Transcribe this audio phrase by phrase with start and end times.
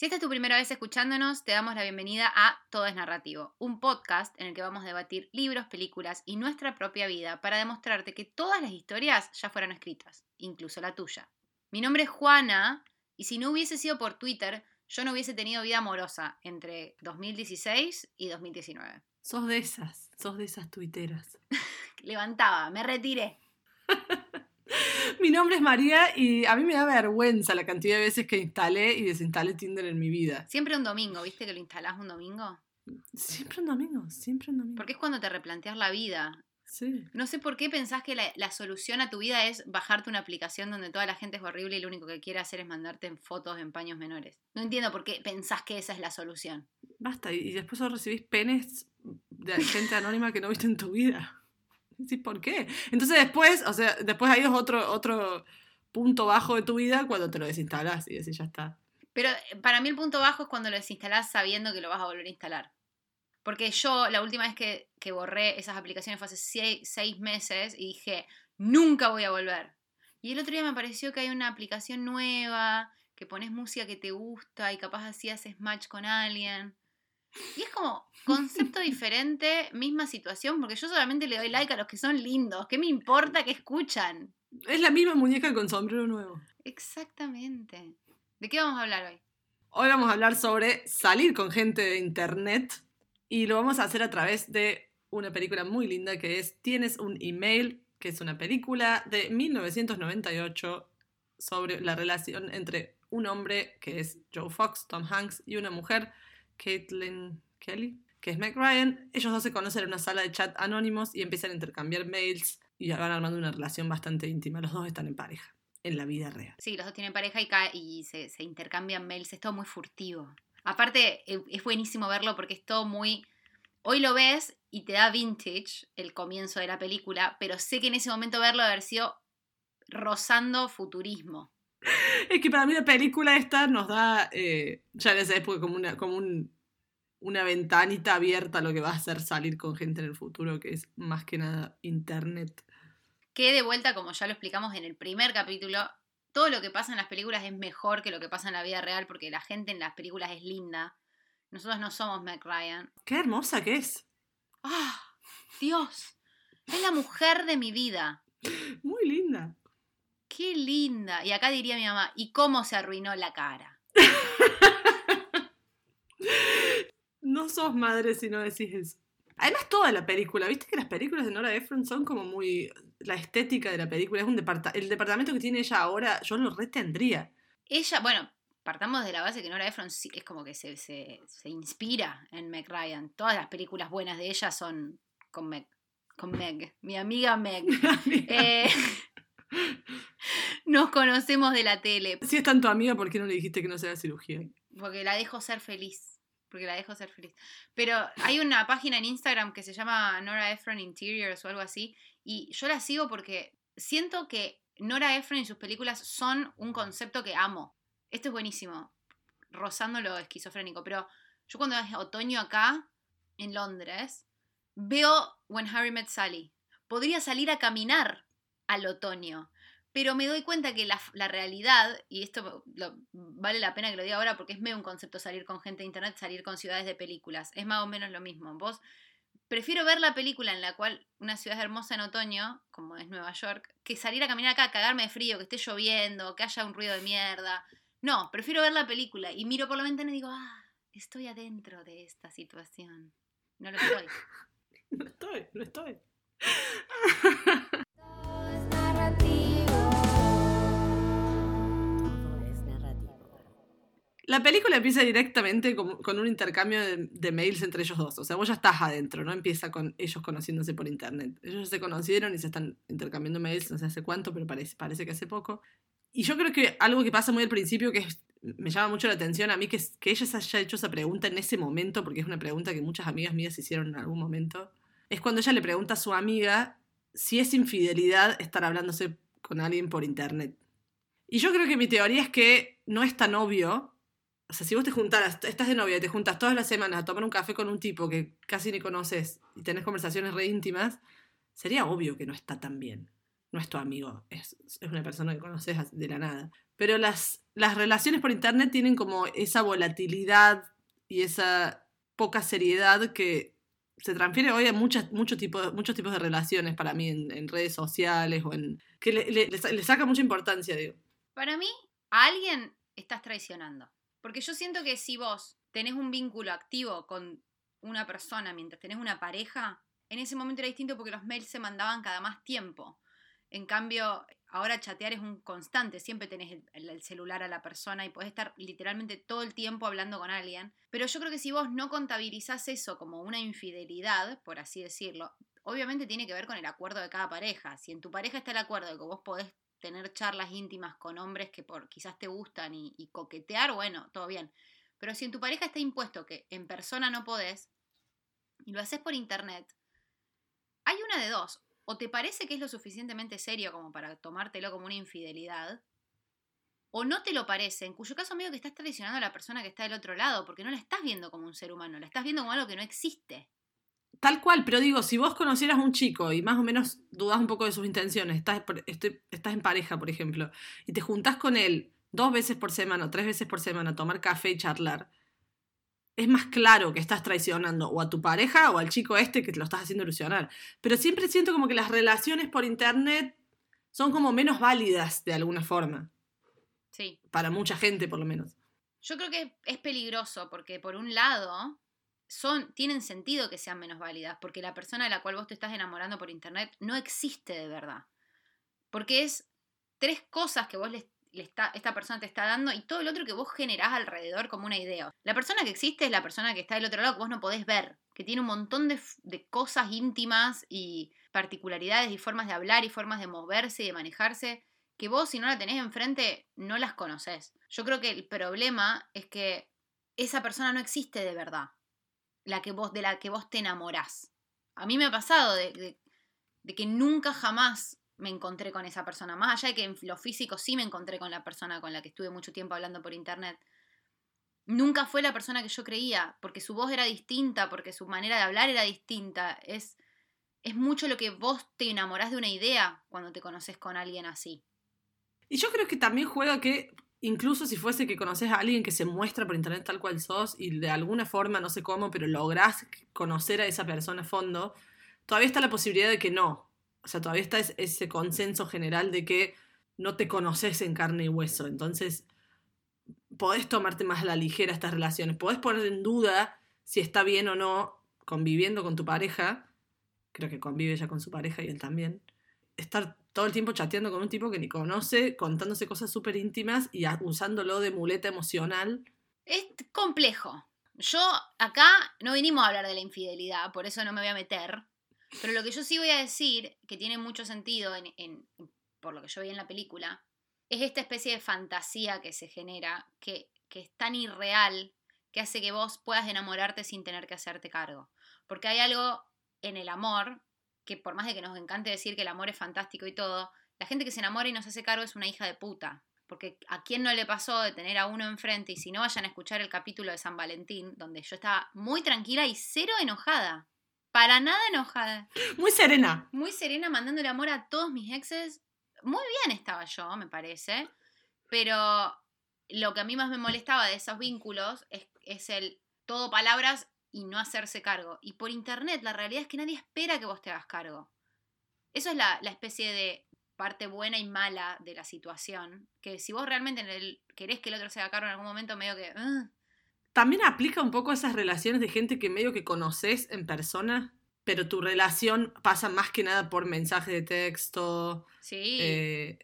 [0.00, 3.54] Si esta es tu primera vez escuchándonos, te damos la bienvenida a Todo es Narrativo,
[3.58, 7.58] un podcast en el que vamos a debatir libros, películas y nuestra propia vida para
[7.58, 11.28] demostrarte que todas las historias ya fueron escritas, incluso la tuya.
[11.70, 12.82] Mi nombre es Juana
[13.18, 18.08] y si no hubiese sido por Twitter, yo no hubiese tenido vida amorosa entre 2016
[18.16, 19.02] y 2019.
[19.20, 21.36] Sos de esas, sos de esas tuiteras.
[22.00, 23.38] Levantaba, me retiré.
[25.20, 28.38] Mi nombre es María y a mí me da vergüenza la cantidad de veces que
[28.38, 30.46] instalé y desinstalé Tinder en mi vida.
[30.48, 32.58] Siempre un domingo, ¿viste que lo instalás un domingo?
[33.14, 34.76] Siempre un domingo, siempre un domingo.
[34.76, 36.44] Porque es cuando te replanteas la vida.
[36.64, 37.04] Sí.
[37.12, 40.20] No sé por qué pensás que la, la solución a tu vida es bajarte una
[40.20, 43.08] aplicación donde toda la gente es horrible y lo único que quiere hacer es mandarte
[43.08, 44.38] en fotos en paños menores.
[44.54, 46.68] No entiendo por qué pensás que esa es la solución.
[47.00, 48.86] Basta, y después recibís penes
[49.30, 51.39] de gente anónima que no viste en tu vida.
[52.08, 52.66] Sí, ¿por qué?
[52.90, 55.44] Entonces después, o sea, después ahí es otro, otro
[55.92, 58.78] punto bajo de tu vida cuando te lo desinstalas y decís, ya está.
[59.12, 62.00] Pero eh, para mí el punto bajo es cuando lo desinstalás sabiendo que lo vas
[62.00, 62.72] a volver a instalar.
[63.42, 67.74] Porque yo la última vez que, que borré esas aplicaciones fue hace seis, seis meses
[67.74, 68.26] y dije,
[68.58, 69.72] nunca voy a volver.
[70.22, 73.96] Y el otro día me pareció que hay una aplicación nueva, que pones música que
[73.96, 76.76] te gusta y capaz así haces match con alguien.
[77.56, 81.86] Y es como concepto diferente, misma situación, porque yo solamente le doy like a los
[81.86, 82.66] que son lindos.
[82.68, 84.32] ¿Qué me importa que escuchan?
[84.66, 86.40] Es la misma muñeca con sombrero nuevo.
[86.64, 87.94] Exactamente.
[88.38, 89.20] ¿De qué vamos a hablar hoy?
[89.70, 92.82] Hoy vamos a hablar sobre salir con gente de internet
[93.28, 96.98] y lo vamos a hacer a través de una película muy linda que es Tienes
[96.98, 100.90] un email, que es una película de 1998
[101.38, 106.12] sobre la relación entre un hombre que es Joe Fox, Tom Hanks, y una mujer,
[106.62, 109.10] Caitlin Kelly, que es Meg Ryan.
[109.12, 112.60] Ellos dos se conocen en una sala de chat anónimos y empiezan a intercambiar mails
[112.78, 114.60] y van armando una relación bastante íntima.
[114.60, 116.54] Los dos están en pareja, en la vida real.
[116.58, 117.40] Sí, los dos tienen pareja
[117.72, 119.32] y, se intercambian mails.
[119.32, 120.34] Es todo muy furtivo.
[120.64, 123.24] Aparte, e- es buenísimo verlo porque es todo muy...
[123.82, 127.86] Hoy lo ves y te da vintage el comienzo de la película, pero sé que
[127.86, 129.14] en ese momento verlo haber sido
[129.88, 131.50] rozando futurismo.
[132.28, 135.76] Es que para mí la película esta nos da, eh, ya en esa época, como,
[135.76, 136.52] una, como un-
[137.20, 140.58] una ventanita abierta a lo que va a hacer salir con gente en el futuro,
[140.60, 142.64] que es más que nada internet.
[143.34, 145.78] Que de vuelta, como ya lo explicamos en el primer capítulo,
[146.32, 148.62] todo lo que pasa en las películas es mejor que lo que pasa en la
[148.62, 150.96] vida real porque la gente en las películas es linda.
[151.50, 152.90] Nosotros no somos Meg Ryan.
[153.04, 154.06] Qué hermosa que es.
[154.62, 155.00] ¡Ah!
[155.60, 156.16] Dios,
[156.66, 158.22] es la mujer de mi vida.
[158.82, 159.54] Muy linda.
[160.40, 161.22] Qué linda.
[161.22, 163.78] Y acá diría mi mamá, ¿y cómo se arruinó la cara?
[167.22, 168.98] No sos madre si no decís eso.
[169.36, 172.70] Además, toda la película, viste que las películas de Nora Ephron son como muy.
[172.98, 174.78] La estética de la película es un departamento.
[174.78, 177.30] El departamento que tiene ella ahora, yo lo retendría.
[177.66, 178.30] Ella, bueno,
[178.62, 182.48] partamos de la base que Nora Ephron es como que se, se, se inspira en
[182.48, 183.10] Meg Ryan.
[183.10, 184.98] Todas las películas buenas de ella son
[185.30, 185.68] con Meg.
[186.16, 187.64] Con Meg, mi amiga Meg.
[188.28, 188.68] Eh,
[190.70, 193.62] nos conocemos de la tele, Si es tan tu amiga, ¿por qué no le dijiste
[193.62, 194.40] que no se haga cirugía?
[194.78, 196.20] porque la dejo ser feliz.
[196.48, 197.34] Porque la dejo ser feliz.
[197.74, 201.96] Pero hay una página en Instagram que se llama Nora Ephron Interiors o algo así.
[202.24, 207.22] Y yo la sigo porque siento que Nora Ephron y sus películas son un concepto
[207.22, 207.76] que amo.
[208.10, 208.92] Esto es buenísimo.
[209.50, 210.82] Rozando lo esquizofrénico.
[210.82, 211.06] Pero
[211.48, 212.88] yo cuando es otoño acá,
[213.36, 214.26] en Londres,
[214.74, 216.52] veo When Harry Met Sally.
[216.88, 218.24] Podría salir a caminar
[218.66, 219.50] al otoño.
[219.92, 223.96] Pero me doy cuenta que la, la realidad, y esto lo- vale la pena que
[223.96, 226.56] lo diga ahora porque es medio un concepto salir con gente de internet, salir con
[226.58, 227.50] ciudades de películas.
[227.54, 228.54] Es más o menos lo mismo.
[228.56, 228.80] Vos
[229.48, 233.08] prefiero ver la película en la cual una ciudad es hermosa en otoño, como es
[233.08, 236.64] Nueva York, que salir a caminar acá, cagarme de frío, que esté lloviendo, que haya
[236.64, 237.64] un ruido de mierda.
[238.00, 241.82] No, prefiero ver la película y miro por la ventana y digo, ah, estoy adentro
[241.82, 243.12] de esta situación.
[243.58, 244.06] No lo estoy.
[244.92, 245.98] No estoy, no estoy.
[254.30, 258.16] La película empieza directamente con, con un intercambio de, de mails entre ellos dos.
[258.18, 261.36] O sea, vos ya estás adentro, no empieza con ellos conociéndose por internet.
[261.42, 265.04] Ellos se conocieron y se están intercambiando mails no sé hace cuánto, pero parece, parece
[265.04, 265.62] que hace poco.
[266.12, 269.08] Y yo creo que algo que pasa muy al principio, que es- me llama mucho
[269.08, 272.04] la atención a mí, que, que ella se haya hecho esa pregunta en ese momento,
[272.04, 274.70] porque es una pregunta que muchas amigas mías hicieron en algún momento,
[275.08, 276.78] es cuando ella le pregunta a su amiga
[277.14, 280.54] si es infidelidad estar hablándose con alguien por internet.
[281.26, 283.89] Y yo creo que mi teoría es que no es tan obvio.
[284.50, 287.00] O sea, si vos te juntaras, estás de novia y te juntas todas las semanas
[287.00, 290.46] a tomar un café con un tipo que casi ni conoces y tenés conversaciones re
[290.46, 290.98] íntimas,
[291.54, 293.08] sería obvio que no está tan bien.
[293.52, 296.50] no es tu amigo, es, una persona que conoces de la nada.
[296.74, 300.64] Pero las, las relaciones por internet tienen como esa volatilidad
[301.06, 301.86] y esa
[302.16, 303.54] poca seriedad que
[303.98, 307.74] se transfiere hoy a muchas, muchos, tipos, muchos tipos de relaciones para mí en, redes
[307.74, 308.82] sociales o en...
[308.98, 310.96] que le, le saca mucha importancia, digo.
[311.34, 311.68] Para mí,
[312.10, 313.88] a alguien estás traicionando.
[314.20, 317.42] Porque yo siento que si vos tenés un vínculo activo con
[317.80, 321.58] una persona mientras tenés una pareja, en ese momento era distinto porque los mails se
[321.58, 323.00] mandaban cada más tiempo.
[323.50, 327.62] En cambio, ahora chatear es un constante, siempre tenés el, el- el celular a la
[327.62, 330.72] persona y podés estar literalmente todo el tiempo hablando con alguien.
[330.90, 335.32] Pero yo creo que si vos no contabilizás eso como una infidelidad, por así decirlo,
[335.64, 337.76] obviamente tiene que ver con el acuerdo de cada pareja.
[337.76, 341.18] Si en tu pareja está el acuerdo de que vos podés tener charlas íntimas con
[341.18, 344.52] hombres que por, quizás te gustan y, y coquetear, bueno, todo bien.
[344.98, 347.70] Pero si en tu pareja está impuesto que en persona no podés
[348.64, 349.74] y lo haces por internet,
[350.84, 351.60] hay una de dos.
[351.84, 355.82] O te parece que es lo suficientemente serio como para tomártelo como una infidelidad,
[356.92, 359.62] o no te lo parece, en cuyo caso medio que estás traicionando a la persona
[359.62, 362.06] que está del otro lado, porque no la estás viendo como un ser humano, la
[362.06, 363.48] estás viendo como algo que no existe.
[364.20, 367.38] Tal cual, pero digo, si vos conocieras a un chico y más o menos dudás
[367.40, 370.50] un poco de sus intenciones, estás, estoy- estás en pareja, por ejemplo,
[370.86, 373.96] y te juntás con él dos veces por semana o tres veces por semana a
[373.96, 375.10] tomar café y charlar,
[376.16, 379.52] es más claro que estás traicionando o a tu pareja o al chico este que
[379.52, 380.50] te lo estás haciendo ilusionar.
[380.82, 383.34] Pero siempre siento como que las relaciones por internet
[383.90, 386.10] son como menos válidas de alguna forma,
[386.90, 387.18] Sí.
[387.30, 388.54] para mucha gente por lo menos.
[389.00, 391.78] Yo creo que es peligroso porque por un lado
[392.30, 395.54] son tienen sentido que sean menos válidas porque la persona de la cual vos te
[395.54, 398.04] estás enamorando por internet no existe de verdad.
[398.90, 399.50] Porque es
[399.98, 400.90] tres cosas que vos
[401.32, 404.66] está, esta persona te está dando y todo el otro que vos generás alrededor como
[404.66, 405.10] una idea.
[405.24, 407.40] La persona que existe es la persona que está del otro lado que vos no
[407.40, 412.52] podés ver, que tiene un montón de, de cosas íntimas y particularidades y formas de
[412.52, 414.64] hablar y formas de moverse y de manejarse
[414.96, 417.52] que vos si no la tenés enfrente no las conoces.
[417.68, 419.68] Yo creo que el problema es que
[420.16, 421.70] esa persona no existe de verdad,
[422.44, 424.32] la que vos, de la que vos te enamorás.
[424.74, 425.98] A mí me ha pasado de,
[426.76, 430.58] que nunca jamás me encontré con esa persona, más allá de que en lo físico
[430.58, 433.58] sí me encontré con la persona con la que estuve mucho tiempo hablando por internet.
[434.66, 438.36] Nunca fue la persona que yo creía, porque su voz era distinta, porque su manera
[438.36, 439.58] de hablar era distinta.
[439.62, 439.96] Es,
[440.62, 444.26] es mucho lo que vos te enamorás de una idea cuando te conoces con alguien
[444.26, 444.62] así.
[445.48, 448.90] Y yo creo que también juega que, incluso si fuese que conoces a alguien que
[448.90, 452.26] se muestra por internet tal cual sos y de alguna forma, no sé cómo, pero
[452.26, 454.74] lográs conocer a esa persona a fondo,
[455.26, 456.70] todavía está la posibilidad de que no.
[457.02, 459.54] O sea, todavía está es- ese consenso general de que
[459.96, 461.66] no te conoces en carne y hueso.
[461.66, 462.26] Entonces,
[463.36, 465.36] podés tomarte más a la ligera estas relaciones.
[465.36, 469.70] Podés poner en duda si está bien o no conviviendo con tu pareja.
[470.32, 472.20] Creo que convive ya con su pareja y él también
[472.80, 476.88] estar todo el tiempo chateando con un tipo que ni conoce, contándose cosas súper íntimas
[476.92, 479.04] y usándolo de muleta emocional.
[479.44, 480.66] Es complejo.
[480.94, 481.20] Yo
[481.58, 481.88] acá
[482.20, 484.82] no vinimos a hablar de la infidelidad, por eso no me voy a meter.
[485.40, 488.48] Pero lo que yo sí voy a decir, que tiene mucho sentido en,
[488.98, 490.24] por lo que yo vi en la película,
[490.68, 494.92] es esta especie de fantasía que se genera, que es tan irreal,
[495.32, 498.10] que hace que vos puedas enamorarte sin tener que hacerte cargo.
[498.46, 499.22] Porque hay algo
[499.62, 500.42] en el amor,
[500.84, 503.50] que por más de que nos encante decir que el amor es fantástico y todo,
[503.78, 506.04] la gente que se enamora y no se hace cargo es una hija de puta.
[506.26, 509.24] Porque a quién no le pasó de tener a uno enfrente, y si no vayan
[509.24, 513.66] a escuchar el capítulo de San Valentín, donde yo estaba muy tranquila y cero enojada.
[514.12, 515.28] Para nada enojada.
[515.56, 516.28] Muy serena.
[516.30, 518.62] Muy serena, mandándole amor a todos mis exes.
[519.02, 520.88] Muy bien estaba yo, me parece.
[521.48, 522.14] Pero
[522.68, 526.88] lo que a mí más me molestaba de esos vínculos es, es el todo palabras
[527.12, 528.18] y no hacerse cargo.
[528.22, 531.10] Y por internet la realidad es que nadie espera que vos te hagas cargo.
[531.94, 533.26] Eso es la, la especie de
[533.56, 535.88] parte buena y mala de la situación.
[536.00, 538.46] Que si vos realmente en el- querés que el otro se haga cargo en algún
[538.46, 539.12] momento, medio que...
[540.12, 544.14] También aplica un poco esas relaciones de gente que medio que conoces en persona,
[544.44, 548.26] pero tu relación pasa más que nada por mensaje de texto.
[548.40, 548.78] sí.
[548.80, 549.38] eh,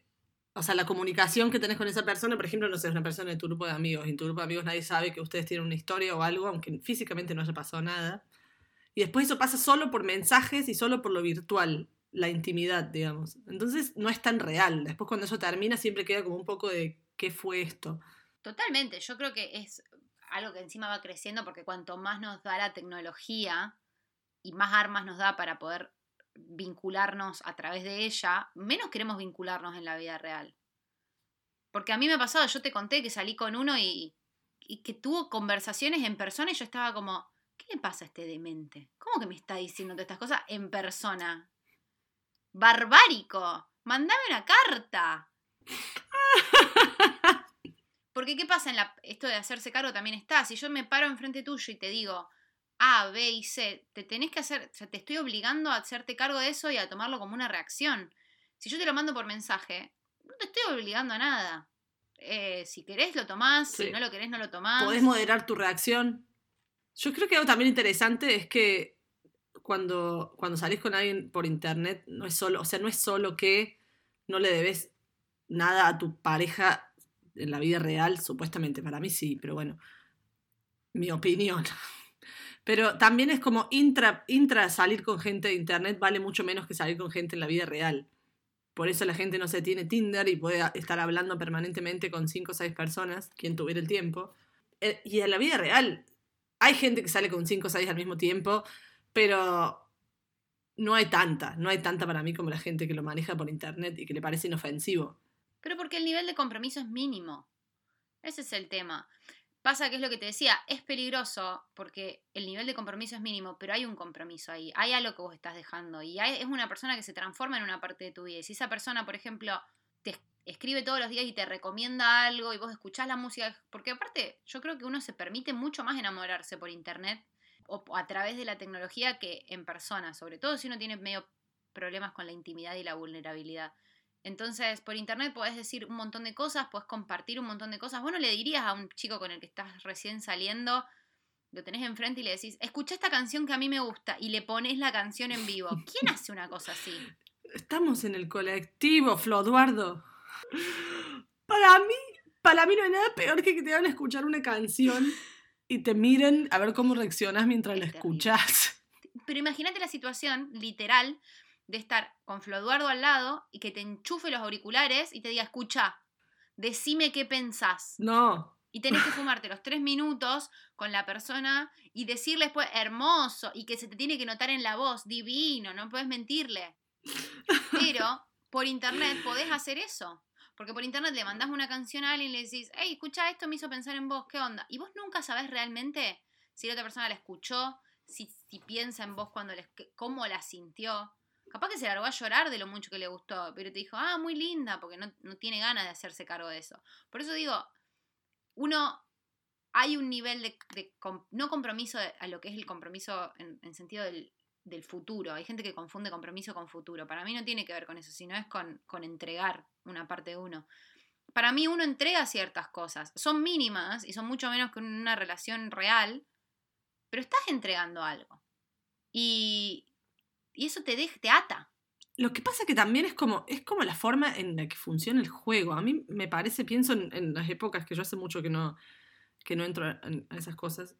[0.56, 3.02] o sea, la comunicación que tenés con esa persona, por ejemplo, no sé, es una
[3.02, 5.20] persona de tu grupo de amigos, y en tu grupo de amigos nadie sabe que
[5.20, 8.25] ustedes tienen una historia o algo, aunque físicamente no haya pasado nada.
[8.94, 13.36] Y después eso pasa solo por mensajes y solo por lo virtual, la intimidad, digamos.
[13.46, 14.84] Entonces no es tan real.
[14.84, 18.00] Después cuando eso termina siempre queda como un poco de ¿qué fue esto?
[18.40, 19.82] Totalmente, yo creo que es
[20.30, 23.76] algo que encima va creciendo porque cuanto más nos da la tecnología
[24.42, 25.90] y más armas nos da para poder
[26.38, 30.55] vincularnos a través de ella, menos queremos vincularnos en la vida real.
[31.71, 34.14] Porque a mí me ha pasado, yo te conté que salí con uno y,
[34.61, 38.26] y que tuvo conversaciones en persona y yo estaba como, ¿qué le pasa a este
[38.26, 38.90] demente?
[38.99, 41.50] ¿Cómo que me está diciendo todas estas cosas en persona?
[42.52, 43.69] Barbárico.
[43.85, 45.31] Mandame una carta.
[48.12, 50.45] Porque ¿qué pasa en la, esto de hacerse cargo también está?
[50.45, 52.28] Si yo me paro enfrente tuyo y te digo
[52.78, 56.14] A, B y C, te tenés que hacer, o sea, te estoy obligando a hacerte
[56.16, 58.12] cargo de eso y a tomarlo como una reacción.
[58.59, 59.92] Si yo te lo mando por mensaje,
[60.25, 61.68] no te estoy obligando a nada.
[62.18, 63.85] Eh, si querés lo tomás, Sí.
[63.85, 64.85] si no lo querés no lo tomás.
[64.85, 66.26] Podés moderar tu reacción.
[66.95, 68.99] Yo creo que algo también interesante es que
[69.62, 73.37] cuando, cuando salís con alguien por internet, no es solo, o sea, no es solo
[73.37, 73.80] que
[74.28, 74.92] no le debes
[75.49, 76.92] nada a tu pareja
[77.35, 79.78] en la vida real, supuestamente, para mí sí, pero bueno,
[80.92, 81.64] mi opinión.
[82.66, 86.75] Pero también es como intra, intra salir con gente de internet vale mucho menos que
[86.75, 88.08] salir con gente en la vida real.
[88.75, 92.50] Por eso la gente no se tiene Tinder y puede estar hablando permanentemente con cinco
[92.50, 94.35] o seis personas, quien tuviera el tiempo.
[94.80, 96.04] Eh, Y en la vida real
[96.58, 98.64] hay gente que sale con cinco o seis al mismo tiempo,
[99.12, 99.80] pero
[100.76, 103.49] no hay tanta, no hay tanta para mí como la gente que lo maneja por
[103.49, 105.20] internet y que le parece inofensivo.
[105.61, 107.46] Pero porque el nivel de compromiso es mínimo.
[108.23, 109.08] Ese es el tema.
[109.66, 113.20] Pasa que es lo que te decía, es peligroso porque el nivel de compromiso es
[113.20, 116.44] mínimo, pero hay un compromiso ahí, hay algo que vos estás dejando y hay- es
[116.44, 118.38] una persona que se transforma en una parte de tu vida.
[118.38, 119.61] Y si esa persona, por ejemplo,
[120.02, 123.61] te es- escribe todos los días y te recomienda algo y vos escuchás la música,
[123.70, 127.26] porque aparte yo creo que uno se permite mucho más enamorarse por internet
[127.66, 131.28] o a través de la tecnología que en persona, sobre todo si uno tiene medio
[131.73, 133.73] problemas con la intimidad y la vulnerabilidad.
[134.26, 138.02] Entonces, por internet podés decir un montón de cosas, podés compartir un montón de cosas.
[138.02, 140.85] Vos no le dirías a un chico con el que estás recién saliendo,
[141.52, 144.30] lo tenés enfrente y le decís, escucha esta canción que a mí me gusta, y
[144.30, 145.68] le pones la canción en vivo.
[145.87, 146.90] ¿Quién hace una cosa así?
[147.54, 150.02] Estamos en el colectivo, Flo Eduardo.
[151.47, 151.95] Para mí,
[152.42, 155.06] para mí no hay nada peor que que te hagan escuchar una canción
[155.68, 157.99] y te miren a ver cómo reaccionas mientras Es la terrible.
[158.09, 158.83] escuchas.
[159.25, 161.21] Pero imagínate la situación literal
[161.66, 165.28] de estar con Flo Eduardo al lado y que te enchufe los auriculares y te
[165.30, 165.96] diga, escucha,
[166.56, 167.94] decime qué pensás.
[167.99, 168.56] No.
[168.73, 173.64] Y tenés que fumarte los tres minutos con la persona y decirle después hermoso y
[173.64, 176.76] que se te tiene que notar en la voz, divino, no puedes mentirle.
[177.73, 180.23] Pero por internet podés hacer eso.
[180.56, 183.46] Porque por internet le mandás una canción a alguien y le decís, hey, escucha esto,
[183.46, 184.64] me hizo pensar en vos, ¿qué onda?
[184.70, 186.23] Y vos nunca sabés realmente
[186.54, 190.26] si la otra persona la escuchó, si, si piensa en vos cuando le, que- cómo
[190.26, 191.12] la sintió.
[191.56, 193.96] Capaz que se largó a llorar de lo mucho que le gustó, pero te dijo,
[193.96, 196.82] ah, muy linda, porque no, no tiene ganas de hacerse cargo de eso.
[197.08, 197.66] Por eso digo,
[198.56, 199.02] uno,
[199.72, 200.92] hay un nivel de,
[201.30, 204.34] no compromiso a lo que es el compromiso en, en sentido del,
[204.64, 205.32] del futuro.
[205.32, 207.06] Hay gente que confunde compromiso con futuro.
[207.06, 210.32] Para mí no tiene que ver con eso, sino es con, con entregar una parte
[210.32, 210.66] de uno.
[211.32, 213.12] Para mí uno entrega ciertas cosas.
[213.16, 216.26] Son mínimas y son mucho menos que una relación real,
[217.08, 218.42] pero estás entregando algo.
[219.10, 219.86] Y,
[220.56, 221.70] y eso te, deja, te ata.
[222.16, 225.20] Lo que pasa que también es como, es como la forma en la que funciona
[225.20, 225.75] el juego.
[225.75, 228.76] A mí me parece, pienso en, en las épocas que yo hace mucho que no,
[229.44, 230.96] que no entro a, a esas cosas.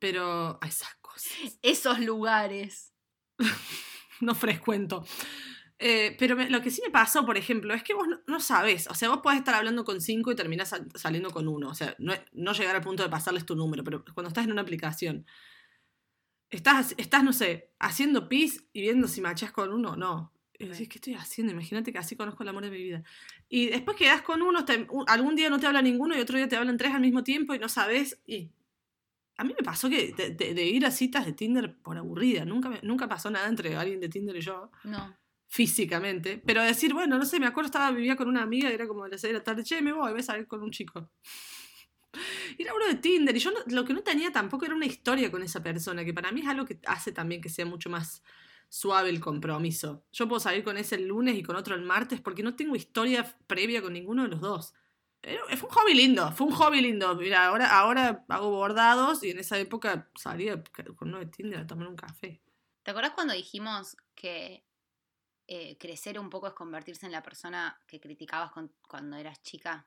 [0.00, 1.58] Pero a esas cosas.
[1.62, 2.94] Esos lugares.
[4.20, 5.04] no frecuento.
[5.78, 8.40] Eh, pero me- lo que sí me pasó, por ejemplo, es que vos no, no
[8.40, 8.88] sabés.
[8.88, 11.68] O sea, vos podés estar hablando con cinco y terminás sal- saliendo con uno.
[11.70, 14.52] O sea, no, no llegar al punto de pasarles tu número, pero cuando estás en
[14.52, 15.26] una aplicación,
[16.50, 20.32] estás, estás no sé, haciendo pis y viendo si machás con uno, no.
[20.58, 20.88] Y decís.
[20.88, 21.52] ¿qué estoy haciendo?
[21.52, 23.02] Imagínate que así conozco el amor de mi vida.
[23.48, 26.48] Y después quedás con uno, te- algún día no te habla ninguno y otro día
[26.48, 28.20] te hablan tres al mismo tiempo y no sabes.
[28.26, 28.50] Y
[29.36, 32.44] a mí me pasó que de, de- de ir a citas de Tinder por aburrida.
[32.44, 35.16] Nunca, me- nunca pasó nada entre alguien de Tinder y yo, No.
[35.46, 36.42] físicamente.
[36.44, 39.04] Pero decir, bueno, no sé, me acuerdo, estaba, vivía con una amiga y era como
[39.04, 41.08] de las 6 de la tarde, che, me voy, voy a salir con un chico.
[42.58, 45.42] Era uno de Tinder y yo lo que no tenía tampoco era una historia con
[45.42, 48.22] esa persona, que para mí es algo que hace también que sea mucho más
[48.68, 50.04] suave el compromiso.
[50.12, 52.76] Yo puedo salir con ese el lunes y con otro el martes porque no tengo
[52.76, 54.74] historia previa con ninguno de los dos.
[55.22, 57.14] Fue un hobby lindo, fue un hobby lindo.
[57.16, 60.62] Mira, ahora, ahora hago bordados y en esa época salía
[60.96, 62.40] con uno de Tinder a tomar un café.
[62.82, 64.64] ¿Te acordás cuando dijimos que
[65.46, 68.52] eh, crecer un poco es convertirse en la persona que criticabas
[68.86, 69.86] cuando eras chica?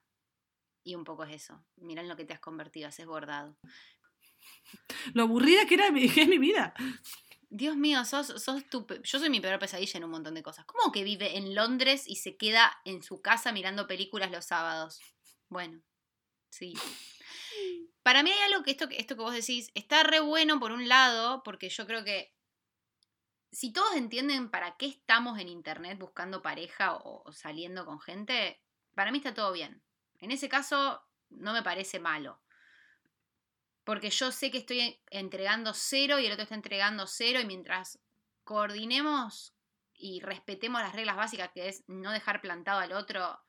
[0.84, 1.64] Y un poco es eso.
[1.78, 3.58] Mirá en lo que te has convertido, haces bordado.
[5.14, 6.74] Lo aburrida que era mi- que es mi vida.
[7.50, 10.66] Dios mío, sos, sos tu Yo soy mi peor pesadilla en un montón de cosas.
[10.66, 15.00] ¿Cómo que vive en Londres y se queda en su casa mirando películas los sábados?
[15.50, 15.82] Bueno,
[16.50, 16.74] sí.
[18.04, 20.72] Para mí hay algo que esto, que esto que vos decís está re bueno por
[20.72, 22.34] un lado, porque yo creo que
[23.52, 28.62] si todos entienden para qué estamos en internet buscando pareja o, o saliendo con gente,
[28.96, 29.84] para mí está todo bien.
[30.22, 32.42] En ese caso, no me parece malo.
[33.84, 38.00] Porque yo sé que estoy entregando cero y el otro está entregando cero y mientras
[38.44, 39.56] coordinemos
[39.94, 43.40] y respetemos las reglas básicas, que es no dejar plantado al otro,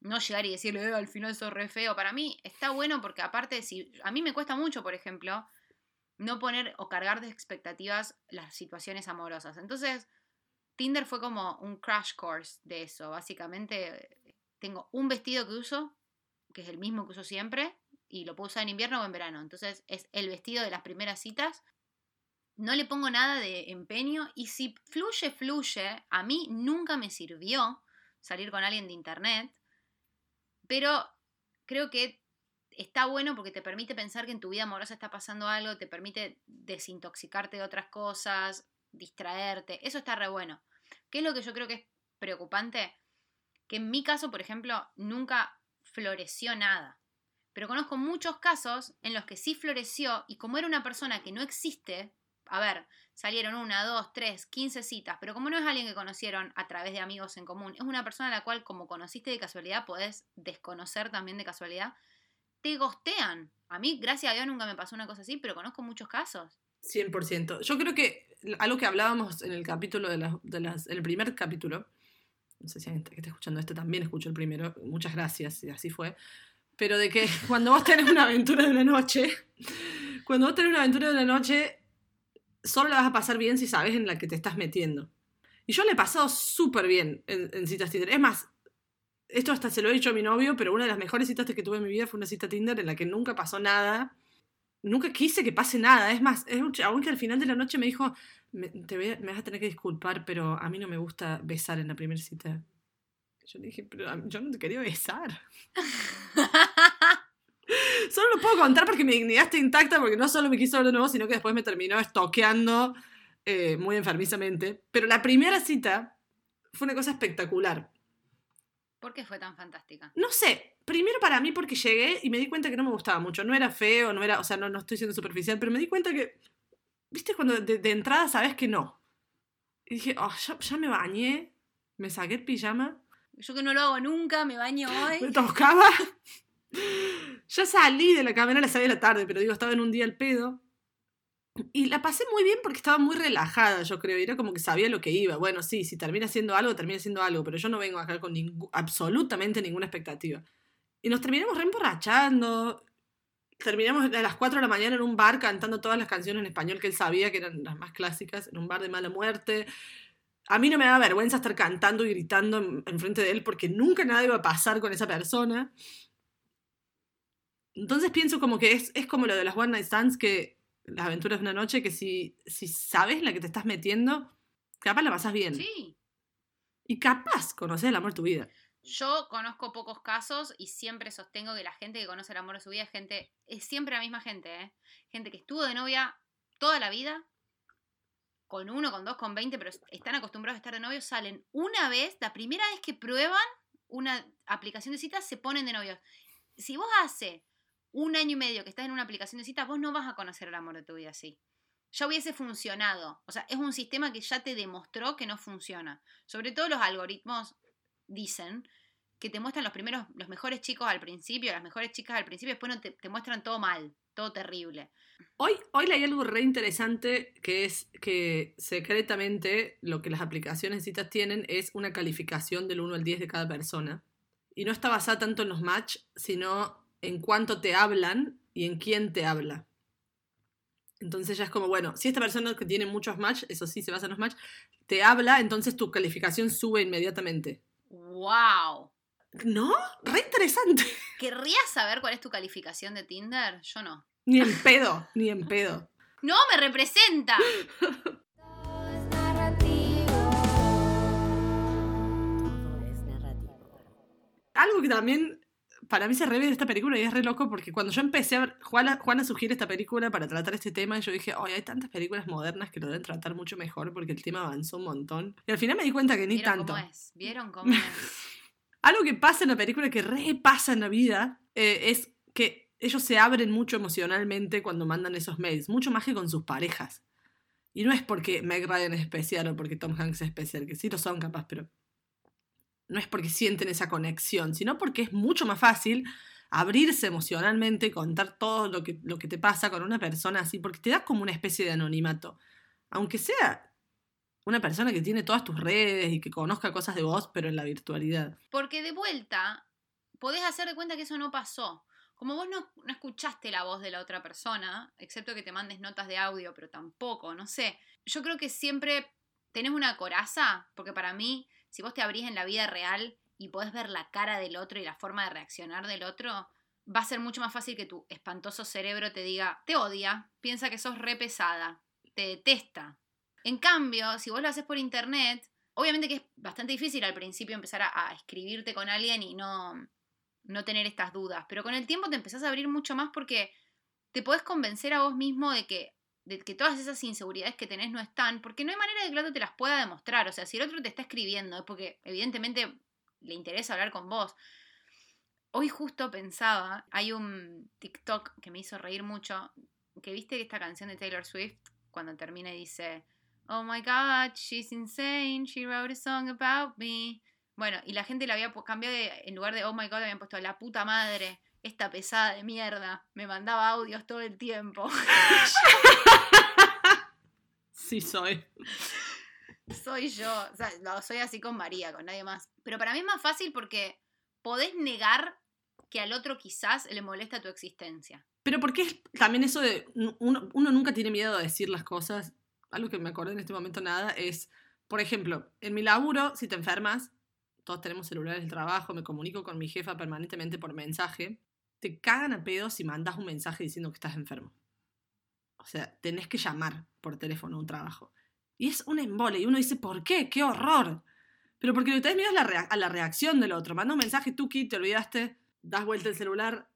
[0.00, 1.94] no llegar y decirle, "Eh, al final sos re feo.
[1.96, 5.46] Para mí está bueno porque aparte, si a mí me cuesta mucho, por ejemplo,
[6.18, 9.56] no poner o cargar de expectativas las situaciones amorosas.
[9.56, 10.08] Entonces,
[10.76, 13.10] Tinder fue como un crash course de eso.
[13.10, 14.18] Básicamente,
[14.58, 15.96] tengo un vestido que uso,
[16.54, 17.76] que es el mismo que uso siempre,
[18.08, 19.40] y lo puedo usar en invierno o en verano.
[19.40, 21.62] Entonces, es el vestido de las primeras citas.
[22.56, 26.04] No le pongo nada de empeño y si fluye, fluye.
[26.08, 27.82] A mí nunca me sirvió
[28.20, 29.52] salir con alguien de internet,
[30.68, 31.10] pero
[31.66, 32.22] creo que
[32.70, 35.88] está bueno porque te permite pensar que en tu vida amorosa está pasando algo, te
[35.88, 39.86] permite desintoxicarte de otras cosas, distraerte.
[39.86, 40.62] Eso está re bueno.
[41.10, 41.86] ¿Qué es lo que yo creo que es
[42.20, 42.96] preocupante?
[43.66, 45.60] Que en mi caso, por ejemplo, nunca
[45.94, 46.98] floreció nada.
[47.52, 51.32] Pero conozco muchos casos en los que sí floreció y como era una persona que
[51.32, 52.12] no existe,
[52.46, 56.52] a ver, salieron una, dos, tres, quince citas, pero como no es alguien que conocieron
[56.56, 59.38] a través de amigos en común, es una persona a la cual como conociste de
[59.38, 61.94] casualidad podés desconocer también de casualidad,
[62.60, 63.52] te gostean.
[63.68, 66.58] A mí, gracias a Dios, nunca me pasó una cosa así, pero conozco muchos casos.
[66.82, 67.60] 100%.
[67.60, 68.26] Yo creo que
[68.58, 71.86] algo que hablábamos en el capítulo de las, de las el primer capítulo,
[72.60, 75.70] no sé si alguien que está escuchando este también escuchó el primero, muchas gracias, y
[75.70, 76.16] así fue,
[76.76, 79.30] pero de que cuando vos tenés una aventura de una noche,
[80.24, 81.78] cuando vos tenés una aventura de una noche,
[82.62, 85.10] solo la vas a pasar bien si sabes en la que te estás metiendo.
[85.66, 88.10] Y yo le he pasado súper bien en, en citas Tinder.
[88.10, 88.48] Es más,
[89.28, 91.46] esto hasta se lo he dicho a mi novio, pero una de las mejores citas
[91.46, 94.16] que tuve en mi vida fue una cita Tinder en la que nunca pasó nada.
[94.84, 96.12] Nunca quise que pase nada.
[96.12, 98.14] Es más, es un chabón que al final de la noche me dijo,
[98.52, 100.96] me, te voy a- me vas a tener que disculpar, pero a mí no me
[100.98, 102.62] gusta besar en la primera cita.
[103.46, 105.40] Yo le dije, pero yo no te quería besar.
[108.10, 110.86] Solo lo puedo contar porque mi dignidad está intacta, porque no solo me quiso ver
[110.86, 112.94] de nuevo, sino que después me terminó estoqueando
[113.44, 114.82] eh, muy enfermizamente.
[114.90, 116.16] Pero la primera cita
[116.72, 117.90] fue una cosa espectacular.
[119.04, 120.10] ¿Por qué fue tan fantástica?
[120.16, 123.18] No sé, primero para mí porque llegué y me di cuenta que no me gustaba
[123.18, 123.44] mucho.
[123.44, 125.88] No era feo, no era, o sea, no, no estoy siendo superficial, pero me di
[125.88, 126.40] cuenta que,
[127.10, 128.98] viste, cuando de, de entrada sabes que no.
[129.84, 131.52] Y dije, oh, ya, ya me bañé,
[131.98, 132.96] me saqué el pijama,
[133.34, 135.32] Yo que no lo hago nunca, me baño me hoy.
[135.32, 135.90] tocaba.
[137.48, 139.80] ya salí de la cámara a las 6 de la tarde, pero digo, estaba en
[139.80, 140.62] un día al pedo.
[141.72, 144.18] Y la pasé muy bien porque estaba muy relajada, yo creo.
[144.18, 145.36] y Era como que sabía lo que iba.
[145.36, 147.44] Bueno, sí, si termina siendo algo, termina siendo algo.
[147.44, 148.34] Pero yo no vengo acá con
[148.72, 150.42] absolutamente ninguna expectativa.
[151.00, 152.84] Y nos terminamos reemborrachando.
[153.58, 156.46] Terminamos a las 4 de la mañana en un bar cantando todas las canciones en
[156.46, 159.66] español que él sabía, que eran las más clásicas, en un bar de mala muerte.
[160.48, 163.68] A mí no me da vergüenza estar cantando y gritando en, enfrente de él porque
[163.68, 165.72] nunca nada iba a pasar con esa persona.
[167.74, 171.06] Entonces pienso como que es, es como lo de las One Night Stands, que las
[171.06, 174.36] aventuras de una noche, que si, si sabes la que te estás metiendo,
[174.78, 175.54] capaz la pasas bien.
[175.54, 175.98] Sí.
[176.86, 178.48] Y capaz conoces el amor de tu vida.
[178.82, 182.60] Yo conozco pocos casos y siempre sostengo que la gente que conoce el amor de
[182.60, 184.74] su vida es gente, es siempre la misma gente, ¿eh?
[185.10, 186.20] Gente que estuvo de novia
[186.58, 187.26] toda la vida,
[188.46, 191.88] con uno, con dos, con veinte, pero están acostumbrados a estar de novios, salen una
[191.88, 193.42] vez, la primera vez que prueban
[193.88, 195.98] una aplicación de citas, se ponen de novios.
[196.56, 197.42] Si vos hace
[197.94, 200.16] un año y medio que estás en una aplicación de citas, vos no vas a
[200.16, 201.38] conocer el amor de tu vida así.
[201.92, 203.22] Ya hubiese funcionado.
[203.24, 206.02] O sea, es un sistema que ya te demostró que no funciona.
[206.26, 207.54] Sobre todo los algoritmos
[208.08, 208.68] dicen
[209.20, 212.54] que te muestran los primeros, los mejores chicos al principio, las mejores chicas al principio,
[212.54, 214.90] después no te, muestran todo mal, todo terrible.
[215.36, 221.10] Hoy, hoy algo re interesante que es que secretamente lo que las aplicaciones de citas
[221.10, 224.04] tienen es una calificación del 1 al 10 de cada persona.
[224.52, 228.78] Y no está basada tanto en los match, sino en cuánto te hablan y en
[228.78, 229.66] quién te habla.
[231.00, 233.90] Entonces ya es como, bueno, si esta persona que tiene muchos match, eso sí se
[233.90, 234.34] basa en los match,
[234.86, 237.62] te habla, entonces tu calificación sube inmediatamente.
[237.90, 238.90] ¡Wow!
[239.44, 239.74] ¿No?
[240.02, 240.84] Re interesante.
[241.18, 243.60] ¿Querrías saber cuál es tu calificación de Tinder?
[243.62, 244.06] Yo no.
[244.24, 245.90] Ni en pedo, ni en pedo.
[246.22, 247.36] ¡No me representa!
[247.80, 250.06] Todo es narrativo.
[252.38, 253.82] Todo es narrativo.
[254.54, 255.43] Algo que también
[255.88, 258.40] para mí se revive esta película y es re loco porque cuando yo empecé a
[258.40, 261.62] ver, Juana, Juana sugiere esta película para tratar este tema y yo dije, oye, hay
[261.62, 265.36] tantas películas modernas que lo deben tratar mucho mejor porque el tema avanzó un montón.
[265.46, 266.72] Y al final me di cuenta que ni ¿Vieron tanto.
[266.74, 267.12] cómo es?
[267.14, 267.78] ¿Vieron cómo es?
[268.82, 272.70] Algo que pasa en la película que re pasa en la vida eh, es que
[272.78, 277.02] ellos se abren mucho emocionalmente cuando mandan esos mails, mucho más que con sus parejas.
[277.72, 280.76] Y no es porque Meg Ryan es especial o porque Tom Hanks es especial, que
[280.76, 281.68] sí lo son capaz, pero
[282.94, 286.04] no es porque sienten esa conexión, sino porque es mucho más fácil
[286.48, 290.78] abrirse emocionalmente, contar todo lo que, lo que te pasa con una persona así, porque
[290.78, 292.38] te da como una especie de anonimato.
[292.90, 293.72] Aunque sea,
[294.46, 297.56] una persona que tiene todas tus redes y que conozca cosas de vos, pero en
[297.56, 298.38] la virtualidad.
[298.50, 299.66] Porque de vuelta,
[300.20, 301.84] podés hacer de cuenta que eso no pasó.
[302.14, 305.80] Como vos no, no escuchaste la voz de la otra persona, excepto que te mandes
[305.80, 307.76] notas de audio, pero tampoco, no sé.
[308.06, 309.12] Yo creo que siempre
[309.50, 313.48] tenés una coraza, porque para mí, si vos te abrís en la vida real y
[313.48, 316.30] podés ver la cara del otro y la forma de reaccionar del otro,
[316.86, 320.70] va a ser mucho más fácil que tu espantoso cerebro te diga, te odia, piensa
[320.70, 321.82] que sos re pesada,
[322.14, 322.96] te detesta.
[323.42, 327.56] En cambio, si vos lo haces por internet, obviamente que es bastante difícil al principio
[327.56, 329.74] empezar a, escribirte con alguien y no,
[330.44, 333.52] no tener estas dudas, pero con el tiempo te empezás a abrir mucho más porque
[334.12, 335.93] te podés convencer a vos mismo de que,
[336.24, 339.12] de que todas esas inseguridades que tenés no están, porque no hay manera de que
[339.12, 340.26] el otro te las pueda demostrar.
[340.28, 342.72] O sea, si el otro te está escribiendo es porque evidentemente
[343.20, 344.34] le interesa hablar con vos.
[345.50, 349.52] Hoy justo pensaba, hay un TikTok que me hizo reír mucho,
[350.02, 351.58] que viste esta canción de Taylor Swift,
[351.90, 353.04] cuando termina y dice,
[353.46, 357.22] Oh my god, she's insane, she wrote a song about me.
[357.56, 360.18] Bueno, y la gente le había cambiado de, en lugar de Oh my god, habían
[360.18, 364.88] puesto la puta madre, esta pesada de mierda, me mandaba audios todo el tiempo.
[367.86, 368.42] Sí soy.
[369.84, 372.48] soy yo, o sea, lo soy así con María, con nadie más.
[372.62, 374.00] Pero para mí es más fácil porque
[374.40, 375.38] podés negar
[375.90, 378.26] que al otro quizás le molesta tu existencia.
[378.42, 382.32] Pero porque es también eso de uno, uno nunca tiene miedo de decir las cosas.
[382.70, 384.50] Algo que me acordé en este momento nada es,
[384.88, 387.10] por ejemplo, en mi laburo, si te enfermas,
[387.64, 391.38] todos tenemos celulares del trabajo, me comunico con mi jefa permanentemente por mensaje,
[391.80, 394.52] te cagan a pedos si mandas un mensaje diciendo que estás enfermo.
[395.64, 398.12] O sea, tenés que llamar por teléfono a un trabajo.
[398.58, 399.38] Y es un embole.
[399.38, 400.28] Y uno dice, ¿por qué?
[400.28, 401.02] ¡Qué horror!
[401.58, 403.74] Pero porque lo que tenés miedo es la a la reacción del otro.
[403.74, 406.68] Manda un mensaje, tú, Kit, te olvidaste, das vuelta el celular.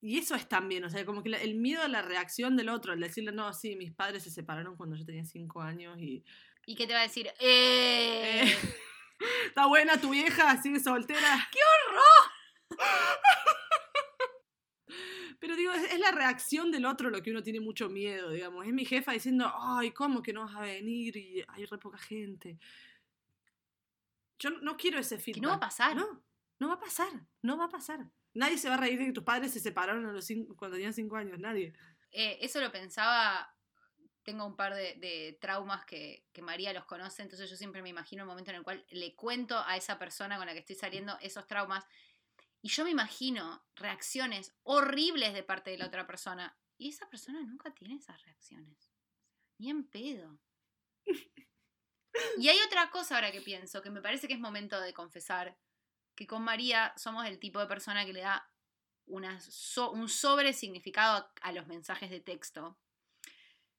[0.00, 2.92] Y eso es también, o sea, como que el miedo a la reacción del otro,
[2.92, 6.24] el decirle, no, sí, mis padres se separaron cuando yo tenía cinco años y...
[6.66, 7.28] ¿Y qué te va a decir?
[7.40, 8.44] ¡Eh!
[8.44, 8.56] Eh,
[9.46, 11.48] Está buena tu vieja, sigue soltera.
[11.50, 12.78] ¡Qué horror!
[15.38, 18.66] Pero digo, es, es la reacción del otro lo que uno tiene mucho miedo, digamos.
[18.66, 21.16] Es mi jefa diciendo, ay, ¿cómo que no vas a venir?
[21.16, 22.58] Y hay re poca gente.
[24.38, 25.34] Yo no, no quiero ese feedback.
[25.34, 25.96] Que no va a pasar.
[25.96, 26.22] No,
[26.58, 27.08] no va a pasar.
[27.42, 28.06] No va a pasar.
[28.34, 30.76] Nadie se va a reír de que tus padres se separaron a los cinco- cuando
[30.76, 31.38] tenían cinco años.
[31.38, 31.72] Nadie.
[32.10, 33.54] Eh, eso lo pensaba.
[34.22, 37.88] Tengo un par de, de traumas que, que María los conoce, entonces yo siempre me
[37.88, 40.76] imagino el momento en el cual le cuento a esa persona con la que estoy
[40.76, 41.86] saliendo esos traumas
[42.60, 47.40] y yo me imagino reacciones horribles de parte de la otra persona y esa persona
[47.42, 48.92] nunca tiene esas reacciones.
[49.58, 50.40] Ni en pedo.
[52.38, 55.56] Y hay otra cosa ahora que pienso, que me parece que es momento de confesar,
[56.16, 58.50] que con María somos el tipo de persona que le da
[59.06, 62.78] un sobre significado a los mensajes de texto.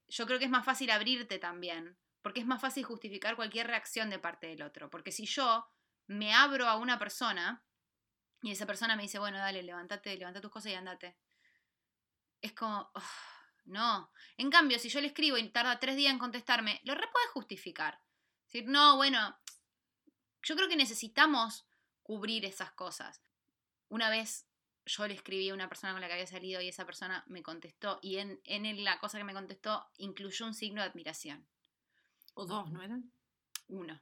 [0.08, 4.10] Yo creo que es más fácil abrirte también, porque es más fácil justificar cualquier reacción
[4.10, 4.90] de parte del otro.
[4.90, 5.66] Porque si yo
[6.06, 7.64] me abro a una persona
[8.42, 11.16] y esa persona me dice, bueno, dale, levántate, levanta tus cosas y andate.
[12.40, 13.02] Es como, "Ugh,
[13.66, 14.10] no.
[14.36, 17.30] En cambio, si yo le escribo y tarda tres días en contestarme, lo re puedes
[17.30, 18.00] justificar.
[18.46, 19.38] Decir, no, bueno,
[20.42, 21.66] yo creo que necesitamos
[22.02, 23.22] cubrir esas cosas.
[23.88, 24.46] Una vez
[24.86, 27.42] yo le escribí a una persona con la que había salido y esa persona me
[27.42, 31.46] contestó y en, en la cosa que me contestó incluyó un signo de admiración.
[32.34, 33.12] O dos, ¿no eran?
[33.68, 34.00] Uno.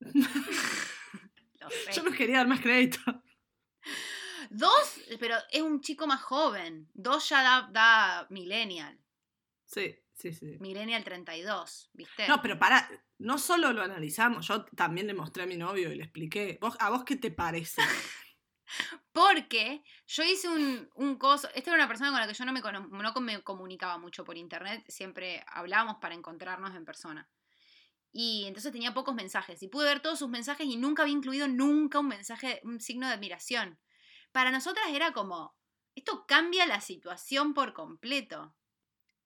[1.94, 3.00] Yo no quería dar más crédito.
[4.50, 6.88] Dos, pero es un chico más joven.
[6.94, 8.98] Dos ya da, da millennial.
[9.64, 10.56] Sí, sí, sí.
[10.60, 12.28] Millennial 32, ¿viste?
[12.28, 15.96] No, pero para, no solo lo analizamos, yo también le mostré a mi novio y
[15.96, 16.58] le expliqué.
[16.60, 17.82] ¿Vos, ¿A vos qué te parece?
[19.12, 21.48] Porque yo hice un, un coso.
[21.54, 24.36] Esta era una persona con la que yo no me, no me comunicaba mucho por
[24.36, 24.84] internet.
[24.88, 27.28] Siempre hablábamos para encontrarnos en persona.
[28.18, 29.62] Y entonces tenía pocos mensajes.
[29.62, 33.06] Y pude ver todos sus mensajes y nunca había incluido nunca un mensaje, un signo
[33.06, 33.78] de admiración.
[34.32, 35.54] Para nosotras era como.
[35.94, 38.56] Esto cambia la situación por completo.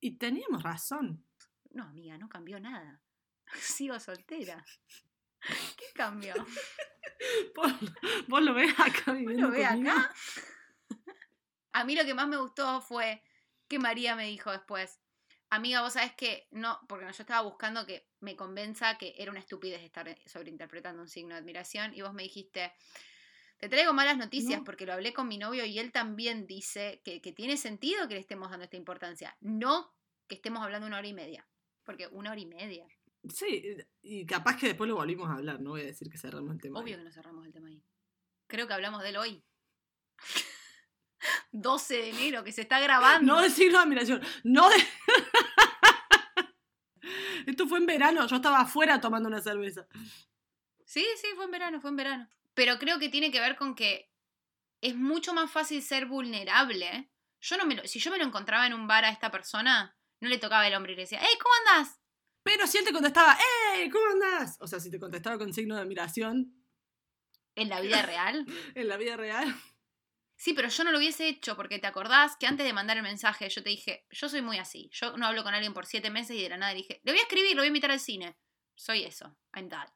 [0.00, 1.24] Y teníamos razón.
[1.70, 3.00] No, amiga, no cambió nada.
[3.60, 4.64] Sigo soltera.
[5.40, 6.34] ¿Qué cambió?
[7.54, 7.72] Vos,
[8.28, 9.90] vos lo ves acá viviendo ¿Lo ve conmigo.
[9.90, 10.14] acá?
[11.72, 13.22] A mí lo que más me gustó fue
[13.68, 14.98] que María me dijo después,
[15.50, 19.40] amiga, vos sabés que no, porque yo estaba buscando que me convenza que era una
[19.40, 22.72] estupidez estar sobreinterpretando un signo de admiración y vos me dijiste,
[23.58, 24.64] te traigo malas noticias No.
[24.64, 28.14] porque lo hablé con mi novio y él también dice que, que tiene sentido que
[28.14, 29.94] le estemos dando esta importancia, no
[30.28, 31.46] que estemos hablando una hora y media,
[31.84, 32.86] porque una hora y media,
[33.28, 36.54] Sí, y capaz que después lo volvimos a hablar, no voy a decir que cerramos
[36.54, 36.78] el tema.
[36.80, 37.00] obvio ahí.
[37.00, 37.82] que no cerramos el tema ahí.
[38.46, 39.44] Creo que hablamos de él hoy.
[41.52, 43.34] 12 de enero, que se está grabando.
[43.34, 44.76] No de signo de admiración, no de...
[47.46, 49.86] Esto fue en verano, yo estaba afuera tomando una cerveza.
[50.84, 52.28] Sí, sí, fue en verano, fue en verano.
[52.54, 54.10] Pero creo que tiene que ver con que
[54.80, 57.10] es mucho más fácil ser vulnerable.
[57.40, 59.96] Yo no me lo, si yo me lo encontraba en un bar a esta persona,
[60.20, 62.00] no le tocaba el hombre y le decía, ¡Hey, ¿cómo andás?
[62.42, 63.36] Pero si él te contestaba,
[63.74, 63.88] ¡Ey!
[63.90, 64.56] ¿Cómo andás?
[64.60, 66.54] O sea, si te contestaba con signo de admiración
[67.54, 68.46] En la vida real.
[68.74, 69.54] en la vida real.
[70.42, 73.02] Sí, pero yo no lo hubiese hecho porque te acordás que antes de mandar el
[73.02, 74.88] mensaje yo te dije, yo soy muy así.
[74.90, 77.18] Yo no hablo con alguien por siete meses y de la nada dije, le voy
[77.18, 78.38] a escribir, lo voy a invitar al cine.
[78.74, 79.36] Soy eso.
[79.54, 79.90] I'm that.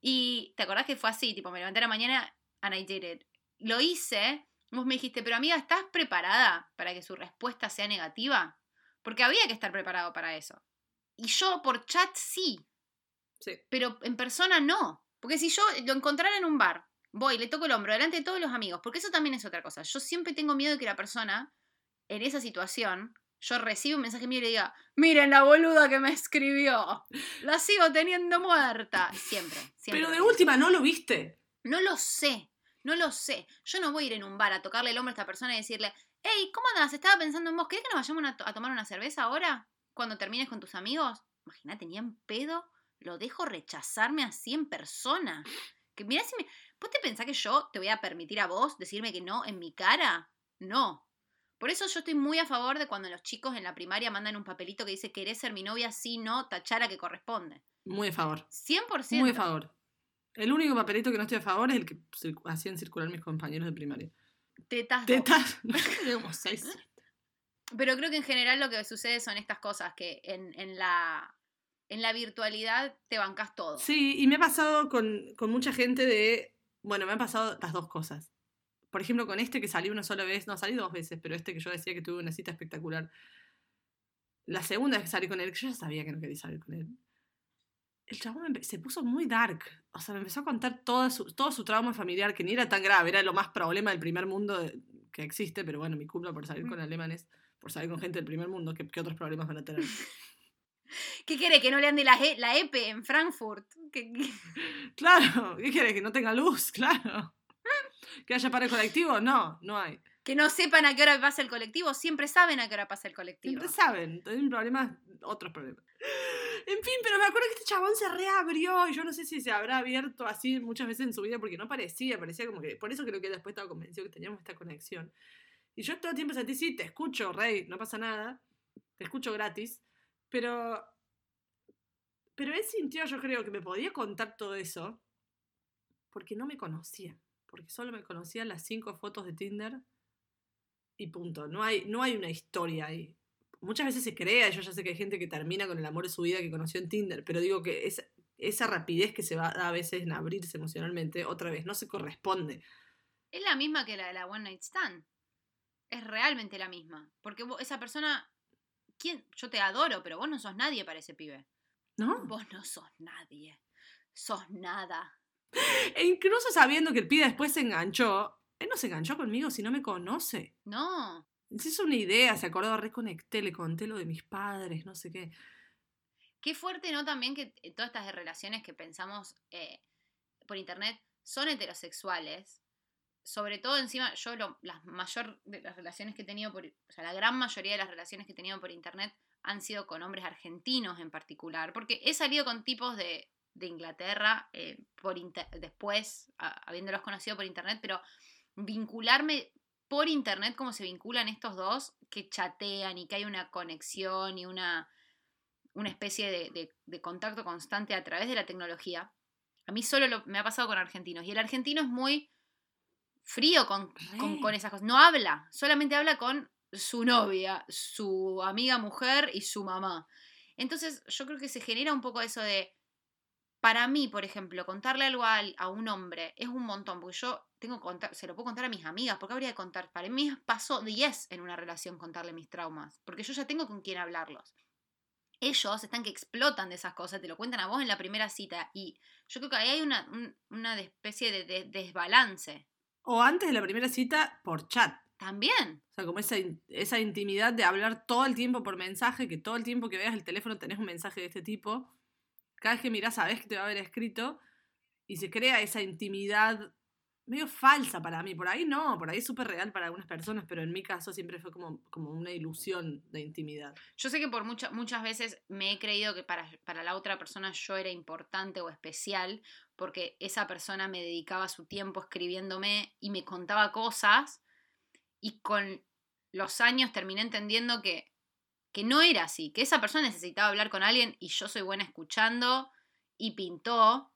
[0.00, 3.04] Y te acordás que fue así, tipo, me levanté a la mañana and I did
[3.04, 3.22] it.
[3.58, 8.58] Lo hice, vos me dijiste, pero amiga, ¿estás preparada para que su respuesta sea negativa?
[9.02, 10.60] Porque había que estar preparado para eso.
[11.16, 12.58] Y yo por chat sí,
[13.38, 13.52] Sí.
[13.68, 15.04] pero en persona no.
[15.20, 18.22] Porque si yo lo encontrara en un bar, voy, le toco el hombro delante de
[18.22, 19.82] todos los amigos, porque eso también es otra cosa.
[19.82, 21.52] Yo siempre tengo miedo de que la persona,
[22.08, 25.98] en esa situación, yo reciba un mensaje mío y le diga, miren la boluda que
[25.98, 27.06] me escribió,
[27.42, 29.10] la sigo teniendo muerta.
[29.14, 30.02] Siempre, siempre.
[30.02, 31.40] Pero de última, ¿no lo viste?
[31.64, 32.50] No lo sé,
[32.82, 33.46] no lo sé.
[33.64, 35.54] Yo no voy a ir en un bar a tocarle el hombro a esta persona
[35.54, 36.92] y decirle, hey, ¿cómo andas?
[36.92, 39.68] Estaba pensando en vos, ¿querés que nos vayamos a tomar una cerveza ahora?
[39.94, 41.18] Cuando termines con tus amigos.
[41.46, 42.68] Imagínate, ni en pedo
[43.00, 45.44] lo dejo rechazarme así en persona.
[45.94, 46.48] Que mirá si me...
[46.86, 49.58] ¿Vos te pensás que yo te voy a permitir a vos decirme que no en
[49.58, 50.30] mi cara?
[50.60, 51.04] No.
[51.58, 54.36] Por eso yo estoy muy a favor de cuando los chicos en la primaria mandan
[54.36, 57.60] un papelito que dice querés ser mi novia, sí, no, tachara que corresponde.
[57.86, 58.46] Muy a favor.
[58.50, 59.18] 100%.
[59.18, 59.74] Muy a favor.
[60.34, 61.98] El único papelito que no estoy a favor es el que
[62.44, 64.12] hacían circular mis compañeros de primaria.
[64.68, 65.06] Tetas.
[65.06, 65.58] Tetas.
[66.40, 66.68] Seis.
[67.76, 71.36] Pero creo que en general lo que sucede son estas cosas, que en, en la,
[71.88, 73.76] en la virtualidad te bancas todo.
[73.76, 76.55] Sí, y me ha pasado con, con mucha gente de.
[76.86, 78.32] Bueno, me han pasado las dos cosas.
[78.90, 81.52] Por ejemplo, con este que salí una sola vez, no salí dos veces, pero este
[81.52, 83.10] que yo decía que tuve una cita espectacular.
[84.46, 86.60] La segunda vez que salí con él, que yo ya sabía que no quería salir
[86.60, 86.86] con él.
[88.06, 89.64] El chabón se puso muy dark.
[89.90, 92.68] O sea, me empezó a contar toda su, todo su trauma familiar, que ni era
[92.68, 94.80] tan grave, era lo más problema del primer mundo de-
[95.12, 97.26] que existe, pero bueno, mi culpa por salir con alemanes,
[97.58, 99.82] por salir con gente del primer mundo, ¿qué, qué otros problemas van a tener?
[101.24, 101.60] ¿Qué quiere?
[101.60, 103.66] Que no le ande la, E- la EPE en Frankfurt.
[103.92, 104.30] ¿Qué- qué?
[104.96, 105.92] Claro, ¿qué quieres?
[105.92, 107.34] Que no tenga luz, claro.
[108.26, 109.20] ¿Que haya para el colectivo?
[109.20, 110.00] No, no hay.
[110.22, 111.92] Que no sepan a qué hora pasa el colectivo.
[111.94, 113.50] Siempre saben a qué hora pasa el colectivo.
[113.60, 115.84] Siempre saben, tienen problemas, otros problemas.
[116.66, 119.40] En fin, pero me acuerdo que este chabón se reabrió y yo no sé si
[119.40, 122.74] se habrá abierto así muchas veces en su vida porque no parecía, parecía como que,
[122.76, 125.12] por eso creo que después estaba convencido que teníamos esta conexión.
[125.76, 128.42] Y yo todo el tiempo sentí, sí, te escucho, Rey, no pasa nada,
[128.96, 129.80] te escucho gratis,
[130.28, 130.84] pero...
[132.34, 135.00] Pero él sintió, yo creo, que me podía contar todo eso
[136.10, 139.80] porque no me conocía, porque solo me conocían las cinco fotos de Tinder
[140.96, 141.46] y punto.
[141.46, 143.16] No hay, no hay una historia ahí.
[143.60, 146.04] Muchas veces se crea, yo ya sé que hay gente que termina con el amor
[146.04, 147.86] de su vida que conoció en Tinder, pero digo que
[148.38, 152.62] esa, rapidez que se va a veces en abrirse emocionalmente, otra vez, no se corresponde.
[153.30, 155.04] Es la misma que la de la One Night Stand.
[155.90, 157.10] Es realmente la misma.
[157.22, 158.30] Porque esa persona.
[158.98, 159.24] ¿Quién?
[159.36, 161.46] Yo te adoro, pero vos no sos nadie para ese pibe.
[161.96, 162.24] ¿No?
[162.26, 163.58] Vos no sos nadie.
[164.12, 165.18] Sos nada.
[165.94, 169.62] E incluso sabiendo que el pibe después se enganchó, él no se enganchó conmigo si
[169.62, 170.54] no me conoce.
[170.64, 171.26] No.
[171.58, 175.12] Se hizo una idea, se acordó, reconecté, le conté lo de mis padres, no sé
[175.12, 175.30] qué.
[176.40, 177.04] Qué fuerte, ¿no?
[177.04, 179.80] También que eh, todas estas relaciones que pensamos eh,
[180.46, 182.62] por internet son heterosexuales.
[183.28, 186.92] Sobre todo encima, yo lo, la mayor de las relaciones que he tenido por, o
[186.92, 189.12] sea, la gran mayoría de las relaciones que he tenido por internet
[189.42, 194.48] han sido con hombres argentinos en particular, porque he salido con tipos de, de Inglaterra
[194.52, 198.00] eh, por inter- después, habiéndolos conocido por internet, pero
[198.54, 199.50] vincularme
[199.88, 204.46] por internet como se vinculan estos dos, que chatean y que hay una conexión y
[204.46, 204.88] una,
[205.72, 209.10] una especie de, de- contacto constante a través de la tecnología.
[209.66, 211.24] A mí solo lo- me ha pasado con argentinos.
[211.24, 212.30] Y el argentino es muy
[213.26, 214.86] frío con, con- con esas cosas.
[214.86, 220.06] No habla, solamente habla con su novia, su amiga mujer y su mamá.
[220.56, 222.74] Entonces yo creo que se genera un poco eso de,
[223.60, 227.44] para mí, por ejemplo, contarle algo a, a un hombre es un montón, porque yo
[227.58, 230.08] tengo que contar, se lo puedo contar a mis amigas, porque habría de contar, para
[230.08, 233.98] mí pasó 10 en una relación contarle mis traumas, porque yo ya tengo con quién
[233.98, 234.54] hablarlos.
[235.40, 238.28] Ellos están que explotan de esas cosas, te lo cuentan a vos en la primera
[238.28, 242.66] cita, y yo creo que ahí hay una, un- una especie de, de desbalance.
[243.08, 244.92] O antes de la primera cita, por chat.
[245.16, 245.80] También.
[245.92, 246.34] O sea, como esa,
[246.66, 250.12] esa intimidad de hablar todo el tiempo por mensaje, que todo el tiempo que veas
[250.12, 251.88] el teléfono tenés un mensaje de este tipo.
[252.56, 254.40] Cada vez que mirás sabés que te va a haber escrito
[255.06, 256.72] y se crea esa intimidad
[257.26, 258.34] medio falsa para mí.
[258.34, 261.12] Por ahí no, por ahí es súper real para algunas personas, pero en mi caso
[261.12, 263.74] siempre fue como, como una ilusión de intimidad.
[263.96, 267.18] Yo sé que por mucha- muchas veces me he creído que para, para la otra
[267.18, 269.42] persona yo era importante o especial
[269.74, 274.40] porque esa persona me dedicaba su tiempo escribiéndome y me contaba cosas
[275.20, 275.82] y con
[276.32, 278.12] los años terminé entendiendo que,
[278.72, 281.82] que no era así, que esa persona necesitaba hablar con alguien y yo soy buena
[281.82, 282.70] escuchando
[283.18, 284.10] y pintó,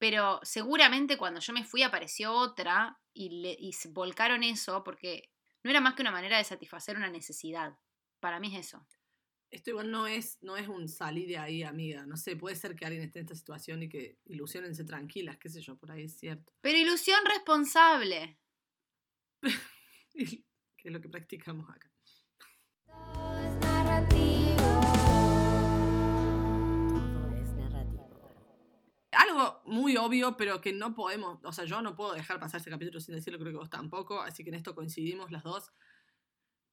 [0.00, 5.30] pero seguramente cuando yo me fui apareció otra y, le, y se volcaron eso porque
[5.62, 7.78] no era más que una manera de satisfacer una necesidad.
[8.18, 8.86] Para mí es eso.
[9.50, 12.06] Esto igual no es, no es un salir de ahí, amiga.
[12.06, 15.50] No sé, puede ser que alguien esté en esta situación y que ilusionense tranquilas, qué
[15.50, 16.50] sé yo, por ahí es cierto.
[16.62, 18.38] Pero ilusión responsable.
[20.14, 20.42] que
[20.88, 21.92] es lo que practicamos acá.
[29.64, 33.00] Muy obvio, pero que no podemos, o sea, yo no puedo dejar pasar este capítulo
[33.00, 35.72] sin decirlo, creo que vos tampoco, así que en esto coincidimos las dos,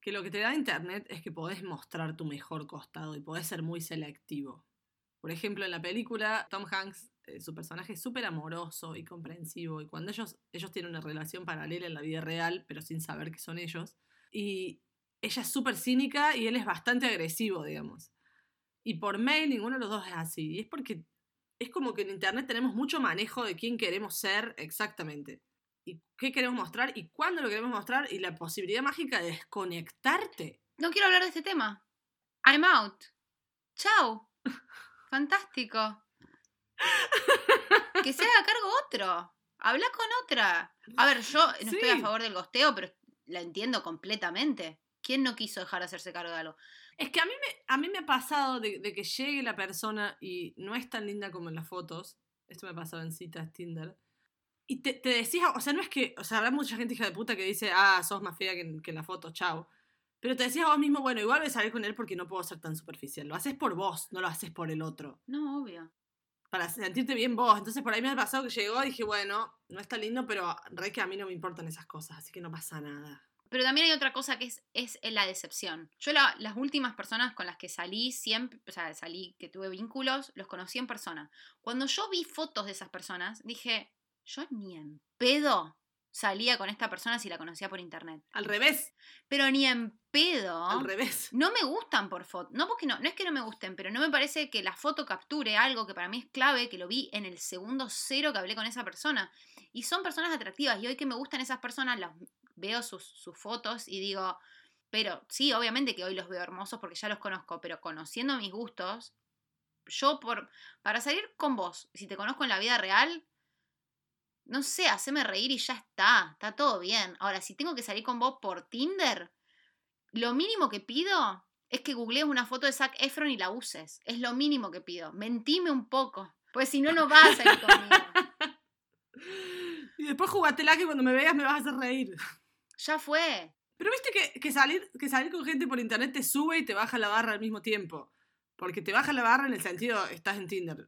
[0.01, 3.47] que lo que te da Internet es que podés mostrar tu mejor costado y podés
[3.47, 4.65] ser muy selectivo.
[5.19, 9.81] Por ejemplo, en la película, Tom Hanks, eh, su personaje es súper amoroso y comprensivo,
[9.81, 13.31] y cuando ellos, ellos tienen una relación paralela en la vida real, pero sin saber
[13.31, 13.97] que son ellos,
[14.31, 14.81] y
[15.21, 18.11] ella es súper cínica y él es bastante agresivo, digamos.
[18.83, 21.03] Y por mail ninguno de los dos es así, y es porque
[21.59, 25.41] es como que en internet tenemos mucho manejo de quién queremos ser exactamente.
[25.85, 30.61] Y qué queremos mostrar y cuándo lo queremos mostrar y la posibilidad mágica de desconectarte.
[30.77, 31.85] No quiero hablar de este tema.
[32.45, 33.03] I'm out.
[33.75, 34.29] Chao.
[35.09, 36.03] Fantástico.
[38.03, 39.33] Que se haga cargo otro.
[39.59, 40.75] Habla con otra.
[40.97, 42.93] A ver, yo no estoy a favor del gosteo, pero
[43.25, 44.79] la entiendo completamente.
[45.01, 46.57] ¿Quién no quiso dejar de hacerse cargo de algo?
[46.97, 49.55] Es que a mí me, a mí me ha pasado de, de que llegue la
[49.55, 52.17] persona y no es tan linda como en las fotos.
[52.47, 53.97] Esto me ha pasado en citas Tinder.
[54.67, 57.05] Y te, te decís, o sea, no es que, o sea, habrá mucha gente hija
[57.05, 59.69] de puta que dice, ah, sos más fea que en, que en la foto, chao.
[60.21, 62.27] Pero te decías a vos mismo, bueno, igual voy a salir con él porque no
[62.27, 63.27] puedo ser tan superficial.
[63.27, 65.21] Lo haces por vos, no lo haces por el otro.
[65.27, 65.91] No, obvio.
[66.49, 67.57] para sentirte bien vos.
[67.57, 70.55] Entonces por ahí me ha pasado que llegó y dije, bueno, no está lindo, pero
[70.71, 73.26] re que a mí no me importan esas cosas, así que no pasa nada.
[73.49, 75.89] Pero también hay otra cosa que es, es la decepción.
[75.99, 79.69] Yo la- las últimas personas con las que salí siempre, o sea, salí, que tuve
[79.69, 81.29] vínculos, los conocí en persona.
[81.61, 83.91] Cuando yo vi fotos de esas personas, dije,
[84.25, 85.77] yo ni en pedo
[86.11, 88.23] salía con esta persona si la conocía por internet.
[88.31, 88.91] Al revés,
[89.27, 90.65] Pero ni en pedo.
[90.65, 91.29] al revés.
[91.31, 92.49] No me gustan por foto.
[92.53, 94.73] No porque no, no es que no me gusten, pero no me parece que la
[94.75, 98.33] foto capture algo que para mí es clave, que lo vi en el segundo cero
[98.33, 99.31] que hablé con esa persona.
[99.71, 100.81] Y son personas atractivas.
[100.81, 102.11] Y hoy que me gustan esas personas, las
[102.57, 104.37] veo sus, fotos y digo,
[104.89, 108.51] pero sí, obviamente que hoy los veo hermosos porque ya los conozco, pero conociendo mis
[108.51, 109.13] gustos,
[109.85, 110.49] yo por
[110.81, 113.25] para salir con vos, si te conozco en la vida real,
[114.45, 117.15] no sé, haceme reír y ya está, está todo bien.
[117.19, 119.31] Ahora, si tengo que salir con vos por Tinder,
[120.11, 123.99] lo mínimo que pido es que googlees una foto de Zac Efron y la uses.
[124.05, 125.11] Es lo mínimo que pido.
[125.11, 126.33] Mentime un poco.
[126.53, 127.95] Pues si no, no vas a salir conmigo.
[129.97, 132.15] Y después jugatela que cuando me veas me vas a hacer reír.
[132.77, 133.53] Ya fue.
[133.77, 136.73] Pero viste que, que salir, que salir con gente por internet te sube y te
[136.73, 138.11] baja la barra al mismo tiempo.
[138.55, 140.87] Porque te baja la barra en el sentido, estás en Tinder.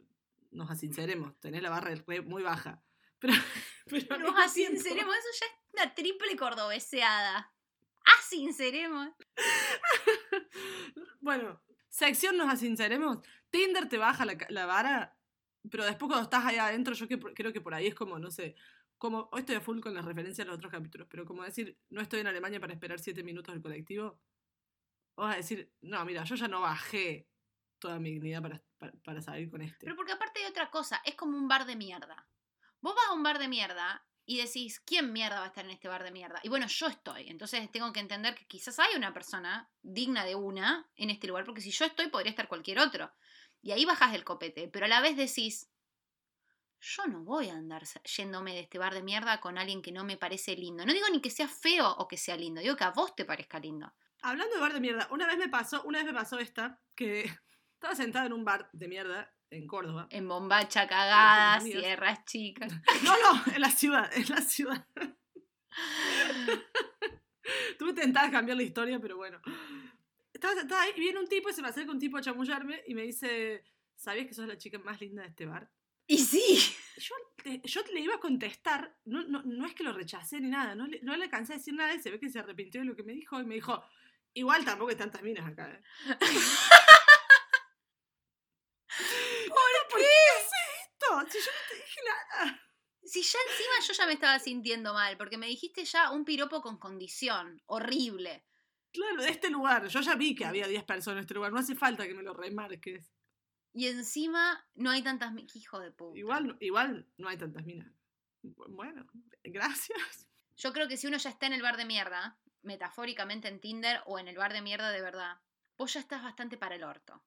[0.51, 1.91] Nos asinceremos, tenés la barra
[2.25, 2.81] muy baja.
[3.19, 3.33] Pero,
[4.19, 5.15] Nos asinceremos.
[5.15, 7.53] Eso ya es una triple cordobeseada.
[8.19, 9.09] Asinceremos.
[11.21, 13.17] Bueno, sección nos asinceremos.
[13.49, 15.17] Tinder te baja la, la vara,
[15.69, 18.31] pero después cuando estás ahí adentro, yo que, creo que por ahí es como, no
[18.31, 18.55] sé,
[18.99, 21.79] como, hoy estoy a full con las referencias a los otros capítulos, pero como decir,
[21.89, 24.19] no estoy en Alemania para esperar siete minutos del colectivo,
[25.15, 27.27] vas a decir, no, mira, yo ya no bajé
[27.79, 29.77] toda mi dignidad para, para, para salir con este.
[29.79, 31.01] Pero porque aparte hay otra cosa.
[31.05, 32.27] Es como un bar de mierda.
[32.81, 35.71] Vos vas a un bar de mierda y decís, ¿quién mierda va a estar en
[35.71, 36.39] este bar de mierda?
[36.43, 37.29] Y bueno, yo estoy.
[37.29, 41.45] Entonces tengo que entender que quizás hay una persona digna de una en este lugar,
[41.45, 43.11] porque si yo estoy, podría estar cualquier otro.
[43.61, 45.69] Y ahí bajas del copete, pero a la vez decís,
[46.81, 50.03] yo no voy a andar yéndome de este bar de mierda con alguien que no
[50.03, 50.85] me parece lindo.
[50.85, 53.25] No digo ni que sea feo o que sea lindo, digo que a vos te
[53.25, 53.91] parezca lindo.
[54.21, 57.23] Hablando de bar de mierda, una vez me pasó, una vez me pasó esta, que
[57.73, 60.07] estaba sentada en un bar de mierda en Córdoba.
[60.11, 62.71] En bombacha cagada, sierras chicas.
[63.03, 64.85] No, no, en la ciudad, en la ciudad.
[67.79, 69.41] Tuve tentada cambiar la historia, pero bueno.
[70.33, 72.83] Estaba sentada ahí y viene un tipo y se me acerca un tipo a chamullarme
[72.87, 73.63] y me dice,
[73.95, 75.69] ¿sabías que sos la chica más linda de este bar?
[76.09, 76.75] Y sí.
[76.97, 77.15] Yo,
[77.63, 80.87] yo le iba a contestar, no, no, no es que lo rechacé ni nada, no
[80.87, 82.95] le, no le alcancé a decir nada y se ve que se arrepintió de lo
[82.95, 83.83] que me dijo y me dijo,
[84.33, 85.71] igual tampoco hay tantas minas acá.
[85.71, 85.83] ¿eh".
[89.47, 89.57] ¿Por
[89.91, 91.07] ¿Por qué haces esto?
[91.29, 92.59] Si yo no te dije nada.
[93.03, 96.59] Si ya encima yo ya me estaba sintiendo mal, porque me dijiste ya un piropo
[96.61, 98.47] con condición, horrible.
[98.91, 99.87] Claro, de este lugar.
[99.87, 101.51] Yo ya vi que había 10 personas en este lugar.
[101.51, 103.11] No hace falta que me lo remarques.
[103.73, 105.31] Y encima no hay tantas...
[105.31, 106.17] mi- ¡Qué hijo de puta!
[106.17, 107.91] Igual, igual no hay tantas minas.
[108.41, 109.05] Bueno,
[109.43, 110.27] gracias.
[110.57, 114.01] Yo creo que si uno ya está en el bar de mierda, metafóricamente en Tinder
[114.05, 115.37] o en el bar de mierda de verdad,
[115.77, 117.23] vos ya estás bastante para el orto.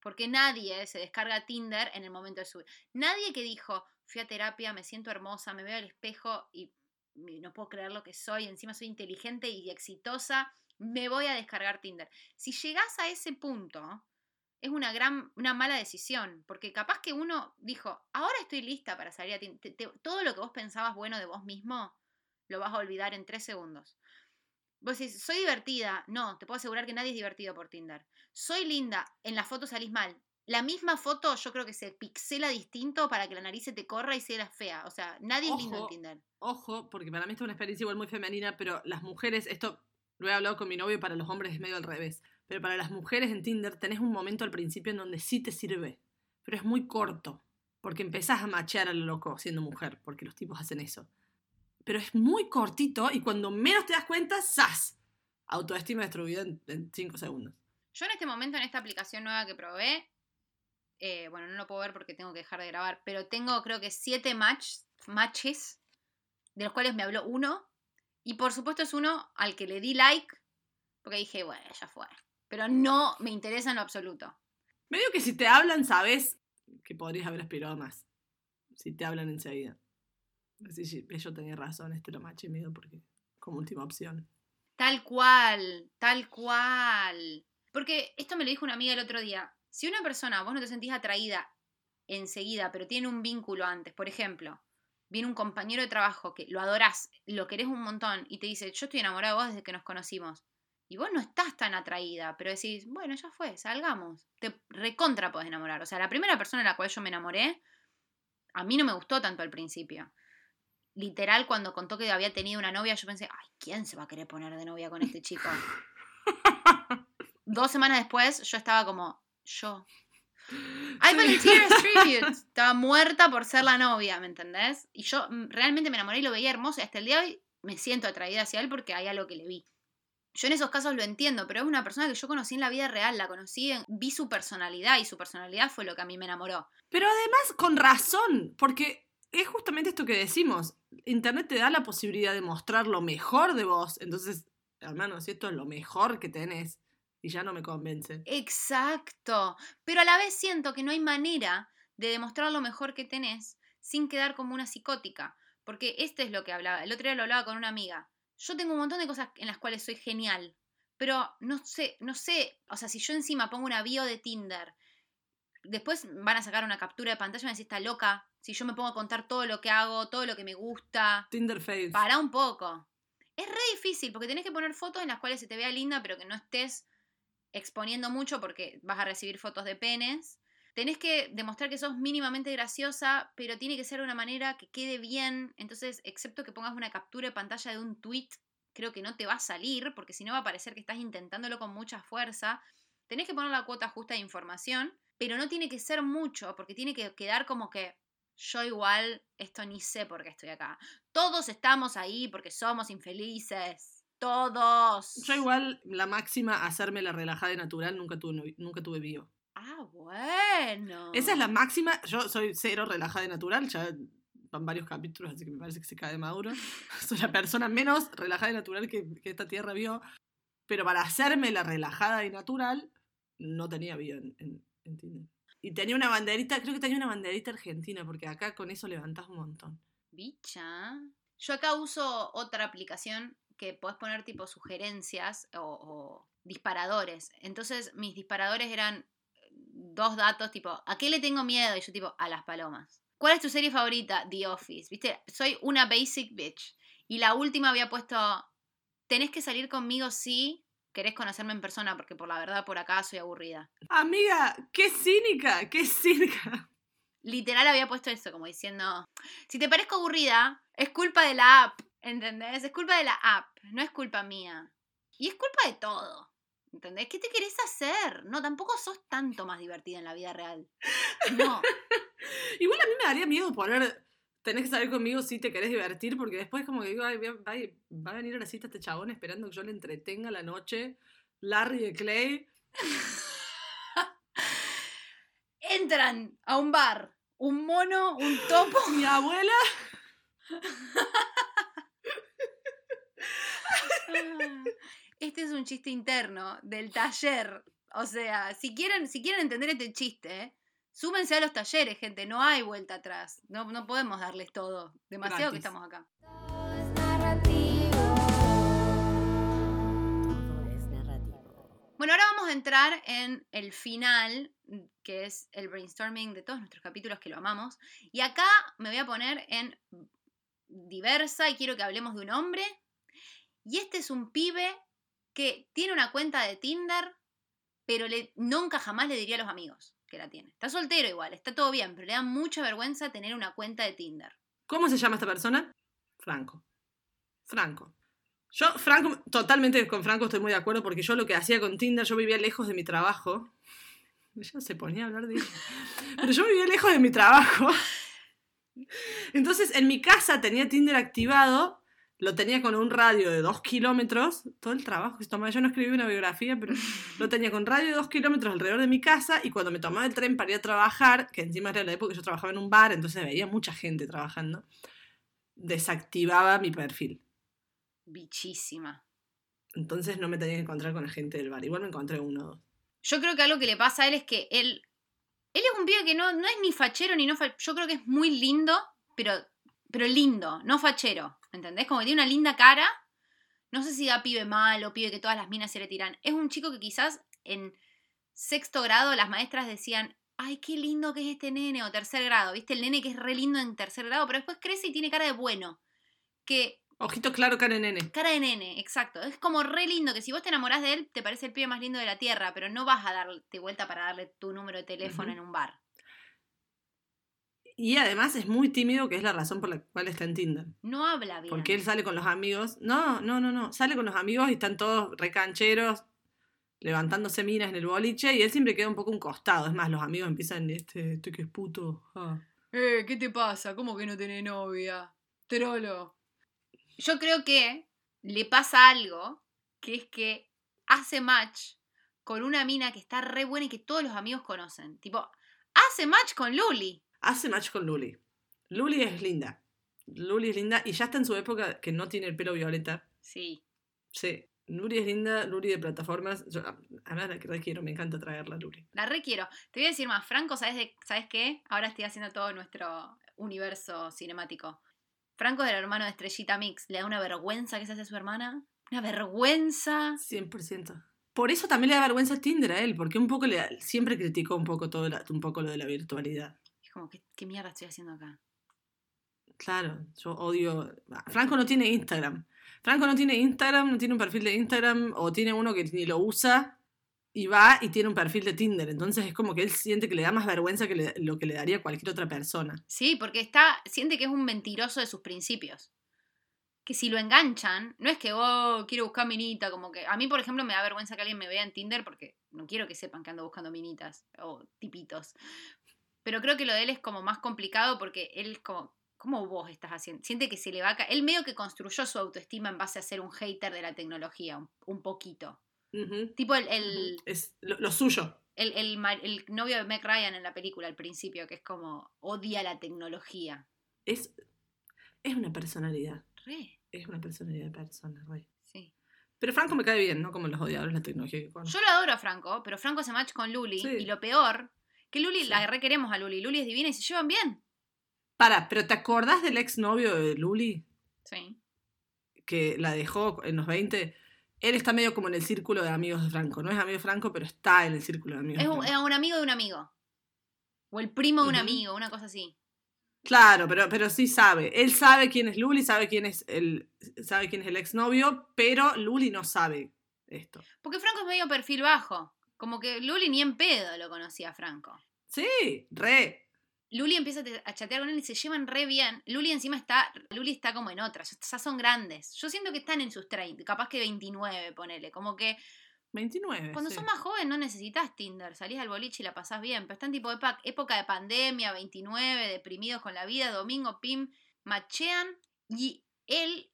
[0.00, 2.66] Porque nadie se descarga Tinder en el momento de subir.
[2.92, 6.72] Nadie que dijo, fui a terapia, me siento hermosa, me veo al espejo y
[7.14, 11.34] y no puedo creer lo que soy, encima soy inteligente y exitosa, me voy a
[11.34, 12.08] descargar Tinder.
[12.36, 14.02] Si llegás a ese punto,
[14.62, 19.10] es una gran, una mala decisión, porque capaz que uno dijo, ahora estoy lista para
[19.12, 19.38] salir a.
[19.40, 21.98] Te- te- todo lo que vos pensabas bueno de vos mismo,
[22.48, 23.98] lo vas a olvidar en tres segundos.
[24.80, 26.04] Vos decís, soy divertida.
[26.06, 28.06] No, te puedo asegurar que nadie es divertido por Tinder.
[28.32, 29.04] Soy linda.
[29.24, 30.22] En la foto salís mal.
[30.46, 33.86] La misma foto yo creo que se pixela distinto para que la nariz se te
[33.86, 34.84] corra y sea fea.
[34.86, 35.86] O sea, nadie es lindo en.
[35.88, 36.22] Tinder.
[36.38, 39.84] Ojo, porque para mí esto es una experiencia igual muy femenina, pero las mujeres, esto
[40.18, 42.22] lo he hablado con mi novio, para los hombres es medio al revés.
[42.46, 45.52] Pero para las mujeres en Tinder tenés un momento al principio en donde sí te
[45.52, 46.00] sirve,
[46.42, 47.42] pero es muy corto,
[47.80, 51.08] porque empezás a machear a lo loco siendo mujer, porque los tipos hacen eso.
[51.84, 54.98] Pero es muy cortito y cuando menos te das cuenta, ¡zas!
[55.46, 57.54] Autoestima destruida en 5 segundos.
[57.94, 60.08] Yo en este momento, en esta aplicación nueva que probé,
[60.98, 63.80] eh, bueno, no lo puedo ver porque tengo que dejar de grabar, pero tengo creo
[63.80, 64.76] que siete match,
[65.06, 65.80] matches,
[66.54, 67.68] de los cuales me habló uno.
[68.24, 70.36] Y por supuesto es uno al que le di like,
[71.02, 72.06] porque dije, bueno, ya fue.
[72.52, 74.36] Pero no me interesa en lo absoluto.
[74.90, 76.38] Medio que si te hablan, sabes
[76.84, 78.06] que podrías haber aspirado más.
[78.76, 79.78] Si te hablan enseguida.
[80.68, 83.00] Así sí, yo tenía razón, este lo maché miedo porque
[83.38, 84.28] como última opción.
[84.76, 87.46] Tal cual, tal cual.
[87.72, 89.56] Porque esto me lo dijo una amiga el otro día.
[89.70, 91.48] Si una persona, vos no te sentís atraída
[92.06, 94.62] enseguida, pero tiene un vínculo antes, por ejemplo,
[95.08, 98.70] viene un compañero de trabajo que lo adorás, lo querés un montón y te dice,
[98.72, 100.44] yo estoy enamorado de vos desde que nos conocimos.
[100.92, 104.28] Y vos no estás tan atraída, pero decís, bueno, ya fue, salgamos.
[104.38, 105.80] Te recontra podés enamorar.
[105.80, 107.62] O sea, la primera persona en la cual yo me enamoré,
[108.52, 110.12] a mí no me gustó tanto al principio.
[110.94, 114.06] Literal, cuando contó que había tenido una novia, yo pensé, ay, ¿quién se va a
[114.06, 115.48] querer poner de novia con este chico?
[117.46, 119.86] Dos semanas después, yo estaba como, yo.
[120.50, 122.32] I volunteer as tribute.
[122.32, 124.88] Estaba muerta por ser la novia, ¿me entendés?
[124.92, 126.82] Y yo mm, realmente me enamoré y lo veía hermoso.
[126.82, 129.36] Y hasta el día de hoy me siento atraída hacia él porque hay algo que
[129.36, 129.66] le vi.
[130.34, 132.70] Yo en esos casos lo entiendo, pero es una persona que yo conocí en la
[132.70, 136.06] vida real, la conocí, en- vi su personalidad y su personalidad fue lo que a
[136.06, 136.68] mí me enamoró.
[136.88, 140.74] Pero además, con razón, porque es justamente esto que decimos.
[141.04, 143.98] Internet te da la posibilidad de mostrar lo mejor de vos.
[144.00, 144.44] Entonces,
[144.80, 146.78] hermano, si esto es lo mejor que tenés,
[147.22, 148.22] y ya no me convence.
[148.26, 149.56] Exacto.
[149.84, 153.58] Pero a la vez siento que no hay manera de demostrar lo mejor que tenés
[153.80, 155.36] sin quedar como una psicótica.
[155.64, 156.82] Porque este es lo que hablaba.
[156.82, 158.08] El otro día lo hablaba con una amiga.
[158.42, 160.56] Yo tengo un montón de cosas en las cuales soy genial.
[160.96, 162.58] Pero no sé, no sé.
[162.68, 164.74] O sea, si yo encima pongo una bio de Tinder,
[165.62, 168.28] después van a sacar una captura de pantalla y me van a decir, está loca.
[168.40, 171.28] Si yo me pongo a contar todo lo que hago, todo lo que me gusta.
[171.30, 171.90] Tinder Face.
[171.90, 172.88] Para un poco.
[173.36, 176.02] Es re difícil porque tenés que poner fotos en las cuales se te vea linda,
[176.02, 176.84] pero que no estés
[177.52, 180.40] exponiendo mucho porque vas a recibir fotos de penes.
[180.74, 184.70] Tenés que demostrar que sos mínimamente graciosa, pero tiene que ser de una manera que
[184.70, 185.52] quede bien.
[185.56, 188.28] Entonces, excepto que pongas una captura de pantalla de un tweet,
[188.72, 190.96] creo que no te va a salir, porque si no va a parecer que estás
[190.96, 192.62] intentándolo con mucha fuerza.
[193.06, 196.74] Tenés que poner la cuota justa de información, pero no tiene que ser mucho, porque
[196.74, 197.94] tiene que quedar como que
[198.36, 200.78] yo igual esto ni sé por qué estoy acá.
[201.12, 204.04] Todos estamos ahí porque somos infelices.
[204.18, 205.16] Todos.
[205.26, 209.28] Yo igual, la máxima, hacerme la relajada y natural, nunca tuve, nunca tuve bio.
[209.54, 211.12] Ah, bueno.
[211.12, 212.00] Esa es la máxima.
[212.02, 213.88] Yo soy cero relajada y natural, ya
[214.50, 216.50] van varios capítulos, así que me parece que se cae de maduro.
[217.08, 220.02] Soy la persona menos relajada y natural que, que esta tierra vio.
[220.66, 222.90] Pero para hacerme la relajada y natural,
[223.38, 225.26] no tenía bio en, en- en Tinder.
[225.62, 229.28] Y tenía una banderita, creo que tenía una banderita argentina, porque acá con eso levantás
[229.28, 229.80] un montón.
[230.10, 230.98] Bicha.
[231.38, 237.30] Yo acá uso otra aplicación que podés poner tipo sugerencias o, o disparadores.
[237.40, 239.06] Entonces mis disparadores eran
[239.94, 241.76] dos datos tipo, ¿a qué le tengo miedo?
[241.76, 243.02] Y yo tipo, a las palomas.
[243.18, 244.26] ¿Cuál es tu serie favorita?
[244.28, 244.88] The Office.
[244.90, 245.22] ¿Viste?
[245.26, 246.76] Soy una basic bitch.
[247.06, 248.16] Y la última había puesto,
[249.06, 253.02] tenés que salir conmigo si querés conocerme en persona, porque por la verdad por acá
[253.02, 253.70] soy aburrida.
[253.88, 256.68] Amiga, qué cínica, qué cínica.
[257.22, 259.08] literal había puesto eso, como diciendo,
[259.48, 262.64] si te parezco aburrida, es culpa de la app, ¿entendés?
[262.64, 264.72] Es culpa de la app, no es culpa mía.
[265.18, 266.31] Y es culpa de todo,
[266.72, 267.08] ¿entendés?
[267.08, 268.24] ¿Qué te querés hacer?
[268.24, 270.68] No, tampoco sos tanto más divertida en la vida real.
[271.36, 271.60] No,
[272.60, 274.04] Igual a mí me daría miedo poner
[274.42, 277.30] tenés que salir conmigo si te querés divertir, porque después como que digo, "Ay, va,
[277.32, 277.54] va-
[277.92, 280.96] va a venir a la cita este chabón esperando que yo le entretenga la noche.
[281.40, 282.48] Larry de Clay.
[285.60, 288.78] Entran a un bar, un mono, un topo.
[288.90, 289.52] Mi abuela.
[295.22, 297.64] Este es un chiste interno del taller.
[297.94, 300.52] O sea, si quieren, si quieren entender este chiste,
[300.90, 302.26] súmense a los talleres, gente.
[302.26, 303.40] No hay vuelta atrás.
[303.46, 304.92] No, no podemos darles todo.
[305.08, 306.04] Demasiado que estamos acá.
[306.18, 307.90] Todo es narrativo.
[310.24, 311.94] Todo es narrativo.
[311.98, 314.52] Bueno, ahora vamos a entrar en el final,
[315.04, 317.78] que es el brainstorming de todos nuestros capítulos que lo amamos.
[318.10, 318.48] Y acá
[318.78, 319.78] me voy a poner en
[320.66, 322.64] diversa y quiero que hablemos de un hombre.
[323.64, 324.76] Y este es un pibe
[325.34, 327.16] que tiene una cuenta de Tinder,
[327.86, 330.50] pero le, nunca jamás le diría a los amigos que la tiene.
[330.50, 333.92] Está soltero igual, está todo bien, pero le da mucha vergüenza tener una cuenta de
[333.92, 334.32] Tinder.
[334.66, 335.72] ¿Cómo se llama esta persona?
[336.18, 336.62] Franco.
[337.44, 337.94] Franco.
[338.50, 341.78] Yo, Franco, totalmente con Franco estoy muy de acuerdo porque yo lo que hacía con
[341.78, 343.50] Tinder, yo vivía lejos de mi trabajo.
[344.36, 345.42] Ella se ponía a hablar de.
[346.16, 347.68] Pero yo vivía lejos de mi trabajo.
[349.32, 351.81] Entonces, en mi casa tenía Tinder activado,
[352.22, 355.50] lo tenía con un radio de dos kilómetros, todo el trabajo que se tomaba.
[355.50, 356.72] Yo no escribí una biografía, pero
[357.18, 360.06] lo tenía con radio de dos kilómetros alrededor de mi casa y cuando me tomaba
[360.06, 362.58] el tren para ir a trabajar, que encima era la época que yo trabajaba en
[362.58, 364.64] un bar, entonces veía mucha gente trabajando,
[365.56, 367.20] desactivaba mi perfil.
[368.04, 369.04] Bichísima.
[369.74, 371.64] Entonces no me tenía que encontrar con la gente del bar.
[371.64, 372.58] Igual me encontré uno o dos.
[373.02, 374.82] Yo creo que algo que le pasa a él es que él.
[375.54, 377.86] Él es un pibe que no, no es ni fachero ni no fa- Yo creo
[377.86, 378.72] que es muy lindo,
[379.16, 379.32] pero,
[379.92, 381.38] pero lindo, no fachero.
[381.52, 381.86] ¿Entendés?
[381.86, 382.88] Como que tiene una linda cara.
[383.70, 386.16] No sé si da pibe malo, pibe que todas las minas se le tiran.
[386.22, 387.72] Es un chico que quizás en
[388.32, 390.16] sexto grado las maestras decían.
[390.38, 392.72] Ay, qué lindo que es este nene, o tercer grado, ¿viste?
[392.72, 395.26] El nene que es re lindo en tercer grado, pero después crece y tiene cara
[395.26, 395.80] de bueno.
[396.44, 398.10] Que Ojito claro, cara de nene.
[398.12, 399.20] Cara de nene, exacto.
[399.20, 401.66] Es como re lindo que si vos te enamorás de él, te parece el pibe
[401.66, 404.78] más lindo de la tierra, pero no vas a darte vuelta para darle tu número
[404.78, 405.81] de teléfono en un bar.
[407.84, 410.66] Y además es muy tímido, que es la razón por la cual está en Tinder.
[410.82, 411.50] No habla bien.
[411.50, 412.78] Porque él sale con los amigos.
[412.80, 413.72] No, no, no, no.
[413.72, 416.04] Sale con los amigos y están todos recancheros,
[416.78, 419.66] levantándose minas en el boliche y él siempre queda un poco un costado.
[419.66, 422.04] Es más, los amigos empiezan, este, este que es puto.
[422.14, 422.38] ah".
[422.70, 423.74] Eh, ¿qué te pasa?
[423.74, 425.12] ¿Cómo que no tenés novia?
[425.48, 426.14] Trolo.
[426.98, 427.88] Yo creo que
[428.22, 429.42] le pasa algo,
[429.80, 430.52] que es que
[430.86, 431.72] hace match
[432.22, 434.98] con una mina que está re buena y que todos los amigos conocen.
[434.98, 435.28] Tipo,
[435.74, 437.02] hace match con Luli.
[437.22, 438.16] Hace match con Luli.
[438.68, 439.62] Luli es linda.
[440.06, 443.08] Luli es linda y ya está en su época que no tiene el pelo violeta.
[443.20, 443.64] Sí.
[444.12, 444.44] Sí.
[444.66, 446.44] Luli es linda, Luli de plataformas.
[446.48, 448.86] Yo, a a ver, la que requiero, me encanta traerla, Luli.
[448.92, 449.46] La requiero.
[449.70, 451.62] Te voy a decir más, Franco, ¿sabes, de, ¿sabes qué?
[451.68, 454.80] Ahora estoy haciendo todo nuestro universo cinemático.
[455.36, 456.84] Franco es el hermano de Estrellita Mix.
[456.88, 458.64] Le da una vergüenza que se hace a su hermana.
[458.90, 460.16] Una vergüenza.
[460.18, 461.02] 100%.
[461.32, 464.16] Por eso también le da vergüenza Tinder a él, porque un poco le da- siempre
[464.18, 466.56] criticó un poco todo la- un poco lo de la virtualidad.
[466.92, 468.38] Como, ¿qué, qué mierda estoy haciendo acá?
[469.56, 470.94] Claro, yo odio.
[471.12, 472.44] ah, Franco no tiene Instagram.
[472.82, 476.04] Franco no tiene Instagram, no tiene un perfil de Instagram, o tiene uno que ni
[476.04, 476.78] lo usa,
[477.32, 478.88] y va y tiene un perfil de Tinder.
[478.88, 481.46] Entonces es como que él siente que le da más vergüenza que le- lo que
[481.46, 482.74] le daría cualquier otra persona.
[482.86, 485.92] Sí, porque está, siente que es un mentiroso de sus principios.
[486.84, 490.26] Que si lo enganchan, no es que, oh, quiero buscar minita, como que a mí,
[490.26, 492.96] por ejemplo, me da vergüenza que alguien me vea en Tinder porque no quiero que
[492.96, 495.34] sepan que ando buscando minitas o tipitos.
[496.22, 499.46] Pero creo que lo de él es como más complicado porque él es como, ¿cómo
[499.46, 500.22] vos estás haciendo?
[500.24, 501.12] Siente que se le va a caer.
[501.12, 504.58] Él medio que construyó su autoestima en base a ser un hater de la tecnología,
[504.58, 505.60] un, un poquito.
[506.36, 507.16] Tipo el, el.
[507.26, 508.40] Es lo, lo suyo.
[508.56, 512.10] el, el el novio de Meg Ryan en la película al principio, que es como
[512.20, 513.66] odia la tecnología.
[514.06, 514.34] Es,
[515.22, 516.24] es una personalidad.
[516.46, 518.46] Re, Es una personalidad de persona, güey.
[518.64, 518.92] sí.
[519.38, 520.30] Pero Franco me cae bien, ¿no?
[520.32, 521.76] Como los odiadores de la tecnología conozco.
[521.76, 523.80] Yo lo adoro a Franco, pero Franco hace match con Luli.
[523.80, 523.88] Sí.
[523.88, 524.70] Y lo peor,
[525.12, 525.48] que Luli, Sí.
[525.48, 526.40] la requeremos a Luli.
[526.40, 527.62] Luli es divina y se llevan bien.
[528.36, 530.84] Para, pero ¿te acordás del exnovio de Luli?
[531.24, 531.58] Sí.
[532.44, 534.16] que la dejó en los 20,
[534.60, 536.62] él está medio como en el círculo de amigos de Franco.
[536.62, 538.62] No es amigo de Franco, pero está en el círculo de amigos.
[538.62, 539.92] Es de un, es un amigo de un amigo.
[540.90, 542.56] O el primo de un amigo, una cosa así.
[543.22, 544.82] Claro, pero, pero sí sabe.
[544.82, 546.90] Él sabe quién es Luli, sabe quién es el,
[547.22, 549.92] sabe quién es el exnovio, pero Luli no sabe
[550.26, 550.60] esto.
[550.82, 552.34] Porque Franco es medio perfil bajo.
[552.62, 554.96] Como que Luli ni en pedo lo conocía a Franco.
[555.26, 555.48] Sí,
[555.90, 556.46] re.
[556.90, 559.20] Luli empieza a te- a chatear con él y se llevan re bien.
[559.26, 562.34] Luli encima está, Luli está como en otras, ya son grandes.
[562.34, 565.10] Yo siento que están en sus 30, capaz que 29, ponele.
[565.10, 565.56] Como que
[566.12, 566.70] 29.
[566.72, 566.94] Cuando sí.
[566.94, 570.06] sos más joven no necesitas Tinder, salís al boliche y la pasás bien, pero está
[570.06, 570.30] en tipo
[570.62, 574.32] época de pandemia, 29, deprimidos con la vida, domingo, pim,
[574.62, 575.36] machean
[575.68, 576.70] y él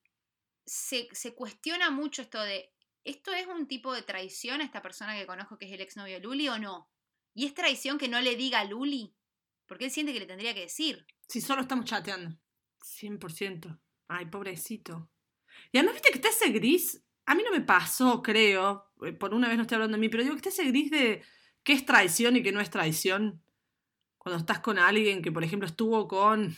[0.66, 2.74] se, se cuestiona mucho esto de,
[3.08, 6.14] ¿esto es un tipo de traición a esta persona que conozco que es el exnovio
[6.14, 6.90] de Luli o no?
[7.34, 9.14] ¿Y es traición que no le diga a Luli?
[9.66, 11.06] Porque él siente que le tendría que decir.
[11.28, 12.36] Si solo estamos chateando.
[12.82, 13.78] 100%.
[14.08, 15.10] Ay, pobrecito.
[15.72, 17.02] Y además, viste que está ese gris.
[17.26, 18.90] A mí no me pasó, creo.
[19.04, 20.90] eh, Por una vez no estoy hablando de mí, pero digo que está ese gris
[20.90, 21.22] de
[21.62, 23.42] qué es traición y qué no es traición.
[24.16, 26.56] Cuando estás con alguien que, por ejemplo, estuvo con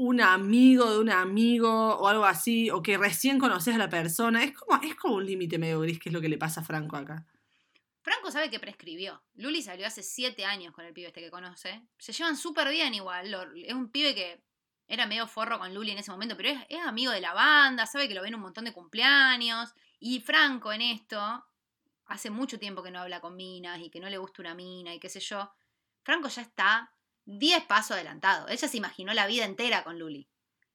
[0.00, 4.44] un amigo de un amigo o algo así, o que recién conoces a la persona.
[4.44, 6.64] Es como, es como un límite medio gris, que es lo que le pasa a
[6.64, 7.26] Franco acá.
[8.00, 9.20] Franco sabe que prescribió.
[9.34, 11.82] Luli salió hace siete años con el pibe este que conoce.
[11.98, 13.34] Se llevan súper bien igual.
[13.56, 14.40] Es un pibe que
[14.86, 17.84] era medio forro con Luli en ese momento, pero es, es amigo de la banda,
[17.84, 19.74] sabe que lo ven un montón de cumpleaños.
[19.98, 21.44] Y Franco en esto,
[22.06, 24.94] hace mucho tiempo que no habla con minas y que no le gusta una mina
[24.94, 25.50] y qué sé yo.
[26.04, 26.94] Franco ya está
[27.28, 28.48] 10 pasos adelantado.
[28.48, 30.28] Ella se imaginó la vida entera con Luli.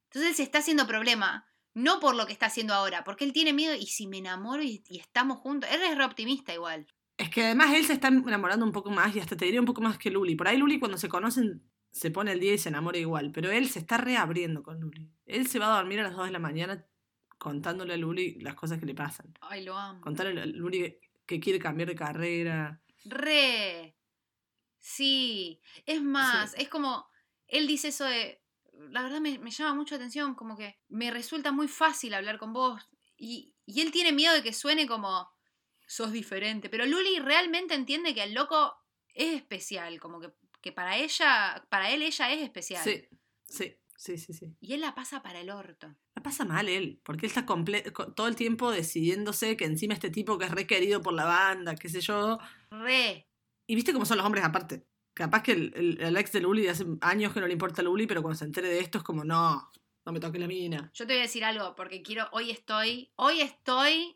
[0.05, 3.33] Entonces él se está haciendo problema, no por lo que está haciendo ahora, porque él
[3.33, 5.69] tiene miedo y si me enamoro y, y estamos juntos.
[5.71, 6.85] Él es re optimista igual.
[7.17, 9.65] Es que además él se está enamorando un poco más y hasta te diría un
[9.65, 10.35] poco más que Luli.
[10.35, 13.51] Por ahí Luli cuando se conocen se pone el día y se enamora igual, pero
[13.51, 15.11] él se está reabriendo con Luli.
[15.25, 16.85] Él se va a dormir a las 2 de la mañana
[17.39, 19.33] contándole a Luli las cosas que le pasan.
[19.41, 20.01] Ay, lo amo.
[20.01, 22.81] Contarle a Luli que, que quiere cambiar de carrera.
[23.05, 23.95] Re.
[24.83, 25.61] Sí.
[25.85, 27.07] Es más, es como.
[27.47, 28.43] Él dice eso de.
[28.89, 32.37] La verdad me, me llama mucho la atención, como que me resulta muy fácil hablar
[32.37, 32.81] con vos.
[33.15, 35.31] Y, y él tiene miedo de que suene como.
[35.87, 36.69] Sos diferente.
[36.69, 38.75] Pero Luli realmente entiende que el loco
[39.13, 39.99] es especial.
[40.01, 41.65] Como que, que para ella.
[41.69, 42.83] Para él ella es especial.
[42.83, 43.07] Sí,
[43.45, 44.53] sí, sí, sí, sí.
[44.59, 45.95] Y él la pasa para el orto.
[46.13, 50.37] La pasa mal él, porque él está todo el tiempo decidiéndose que encima este tipo
[50.37, 52.37] que es requerido por la banda, qué sé yo.
[52.69, 53.29] Re.
[53.73, 54.85] Y viste cómo son los hombres aparte.
[55.15, 57.83] Capaz que el, el- el ex de Luli hace años que no le importa a
[57.83, 59.67] Luli, pero cuando se entere de esto es como, no,
[60.05, 60.91] no me toques la mina.
[60.93, 64.15] Yo te voy a decir algo, porque quiero, hoy estoy, hoy estoy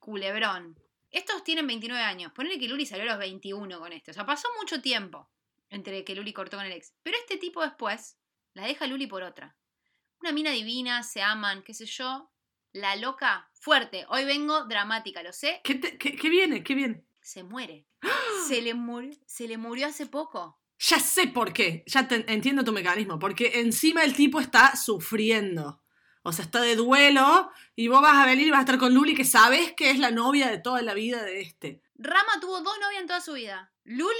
[0.00, 0.76] culebrón.
[1.12, 2.32] Estos tienen 29 años.
[2.32, 4.10] Ponele que Luli salió a los 21 con este.
[4.10, 5.30] O sea, pasó mucho tiempo
[5.70, 6.92] entre que Luli cortó con el ex.
[7.04, 8.18] Pero este tipo después
[8.54, 9.56] la deja Luli por otra.
[10.20, 12.30] Una mina divina, se aman, qué sé yo.
[12.72, 14.04] La loca, fuerte.
[14.08, 15.60] Hoy vengo dramática, lo sé.
[15.62, 16.64] ¿Qué, te- qué- qué viene?
[16.64, 17.04] ¿Qué viene?
[17.26, 17.88] Se muere.
[18.46, 20.60] Se le murió, se le murió hace poco.
[20.78, 21.82] Ya sé por qué.
[21.88, 23.18] Ya te- entiendo tu mecanismo.
[23.18, 25.82] Porque encima el tipo está sufriendo.
[26.22, 28.94] O sea, está de duelo y vos vas a venir y vas a estar con
[28.94, 31.82] Luli que sabes que es la novia de toda la vida de este.
[31.96, 33.72] Rama tuvo dos novias en toda su vida.
[33.82, 34.12] Luli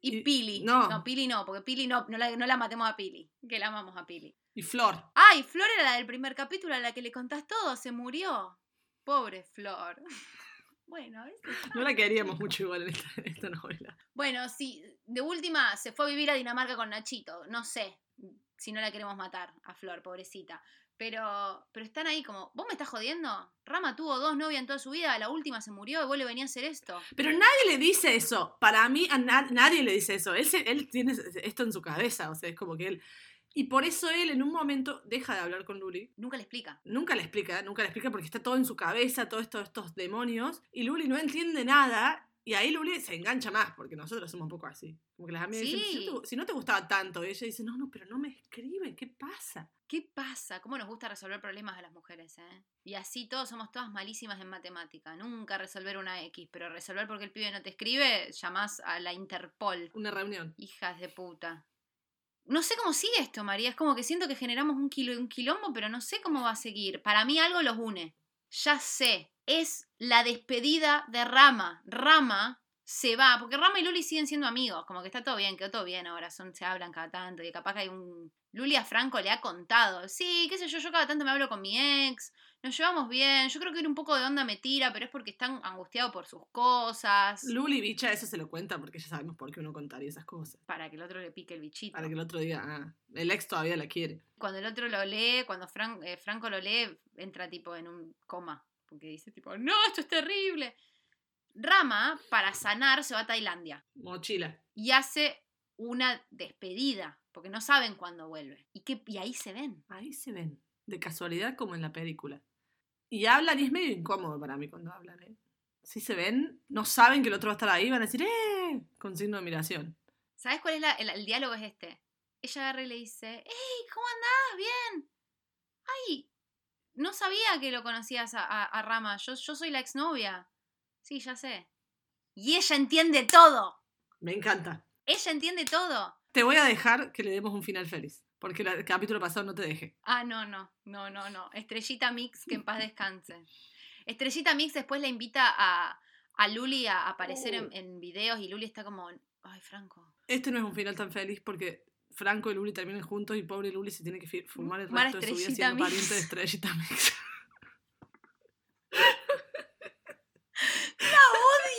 [0.00, 0.60] y, Y- Pili.
[0.62, 0.88] no.
[0.88, 3.28] no, Pili no, porque Pili no, no la, no la matemos a Pili.
[3.48, 4.36] Que la amamos a Pili.
[4.54, 5.02] Y Flor.
[5.16, 8.56] Ay, Flor era la del primer capítulo a la que le contás todo, se murió.
[9.02, 10.00] Pobre Flor.
[10.92, 11.24] Bueno.
[11.74, 13.96] No la queríamos mucho igual en esta, en esta novela.
[14.12, 17.46] Bueno, sí, de última se fue a vivir a Dinamarca con Nachito.
[17.46, 17.98] No sé
[18.58, 20.62] si no la queremos matar a Flor, pobrecita.
[20.98, 23.28] Pero, pero están ahí como, ¿vos me estás jodiendo?
[23.64, 26.26] Rama tuvo dos novias en toda su vida, la última se murió y vos le
[26.26, 27.00] venías a hacer esto.
[27.16, 28.56] Pero nadie le dice eso.
[28.60, 30.34] Para mí, a na- nadie le dice eso.
[30.34, 32.30] Él, se- él tiene esto en su cabeza.
[32.30, 33.02] O sea, es como que él.
[33.54, 36.12] Y por eso él en un momento deja de hablar con Luli.
[36.16, 36.80] Nunca le explica.
[36.84, 39.94] Nunca le explica, nunca le explica porque está todo en su cabeza, todos estos, estos
[39.94, 40.62] demonios.
[40.72, 42.28] Y Luli no entiende nada.
[42.44, 44.98] Y ahí Luli se engancha más, porque nosotros somos un poco así.
[45.14, 47.46] Como que las amigas dicen, si no, te, si no te gustaba tanto, y ella
[47.46, 49.70] dice, no, no, pero no me escribe, ¿qué pasa?
[49.86, 50.60] ¿Qué pasa?
[50.60, 52.64] ¿Cómo nos gusta resolver problemas a las mujeres, eh?
[52.82, 55.14] Y así todos somos todas malísimas en matemática.
[55.14, 59.12] Nunca resolver una X, pero resolver porque el pibe no te escribe, llamás a la
[59.12, 59.90] Interpol.
[59.94, 60.54] Una reunión.
[60.56, 61.64] Hijas de puta.
[62.44, 63.70] No sé cómo sigue esto, María.
[63.70, 66.50] Es como que siento que generamos un, kilo, un quilombo, pero no sé cómo va
[66.50, 67.02] a seguir.
[67.02, 68.16] Para mí algo los une.
[68.50, 69.30] Ya sé.
[69.46, 71.82] Es la despedida de Rama.
[71.84, 74.84] Rama se va, porque Rama y Luli siguen siendo amigos.
[74.86, 76.30] Como que está todo bien, quedó todo bien ahora.
[76.30, 77.42] Son, se hablan cada tanto.
[77.42, 78.32] Y capaz que hay un.
[78.52, 80.08] Luli a Franco le ha contado.
[80.08, 81.78] Sí, qué sé yo, yo cada tanto me hablo con mi
[82.08, 82.32] ex.
[82.62, 83.48] Nos llevamos bien.
[83.48, 86.26] Yo creo que un poco de onda me tira, pero es porque están angustiados por
[86.26, 87.42] sus cosas.
[87.44, 90.60] Luli, bicha, eso se lo cuenta porque ya sabemos por qué uno contaría esas cosas.
[90.66, 91.92] Para que el otro le pique el bichito.
[91.96, 94.20] Para que el otro diga, ah, el ex todavía la quiere.
[94.38, 98.14] cuando el otro lo lee, cuando Fran- eh, Franco lo lee, entra tipo en un
[98.26, 98.64] coma.
[98.86, 100.76] Porque dice tipo, no, esto es terrible.
[101.54, 103.84] Rama, para sanar, se va a Tailandia.
[103.94, 104.58] Mochila.
[104.74, 105.42] Y hace
[105.76, 107.18] una despedida.
[107.32, 108.66] Porque no saben cuándo vuelve.
[108.72, 109.84] Y, que, y ahí se ven.
[109.88, 110.62] Ahí se ven.
[110.86, 112.42] De casualidad como en la película.
[113.08, 115.36] Y hablan y es medio incómodo para mí cuando hablan, ¿eh?
[115.82, 118.22] Si se ven, no saben que el otro va a estar ahí, van a decir,
[118.22, 118.82] ¡eh!
[118.98, 119.96] Con signo de admiración.
[120.36, 121.54] ¿Sabes cuál es la- el, el diálogo?
[121.54, 122.00] Es este.
[122.40, 123.86] Ella agarra y le dice, ¡Hey!
[123.92, 124.56] ¿Cómo andás?
[124.56, 125.10] Bien.
[126.08, 126.30] Ay,
[126.94, 129.16] no sabía que lo conocías a, a- a Rama.
[129.16, 130.48] Yo, yo soy la exnovia.
[131.00, 131.68] Sí, ya sé.
[132.34, 133.82] Y ella entiende todo.
[134.20, 134.86] Me encanta.
[135.04, 136.16] Ella entiende todo.
[136.32, 138.24] Te voy a dejar que le demos un final feliz.
[138.38, 139.96] Porque la- el capítulo pasado no te dejé.
[140.02, 141.50] Ah, no, no, no, no, no.
[141.52, 143.44] Estrellita Mix, que en paz descanse.
[144.04, 146.00] Estrellita Mix después la invita a,
[146.34, 147.68] a Luli a aparecer en, Oh.
[147.72, 149.08] en videos y Luli está como,
[149.42, 150.12] ay, Franco.
[150.26, 153.70] Este no es un final tan feliz porque Franco y Luli terminan juntos y pobre
[153.70, 155.84] Luli se tiene que fumar el resto de su vida siendo Mix.
[155.86, 157.12] pariente de Estrellita Mix.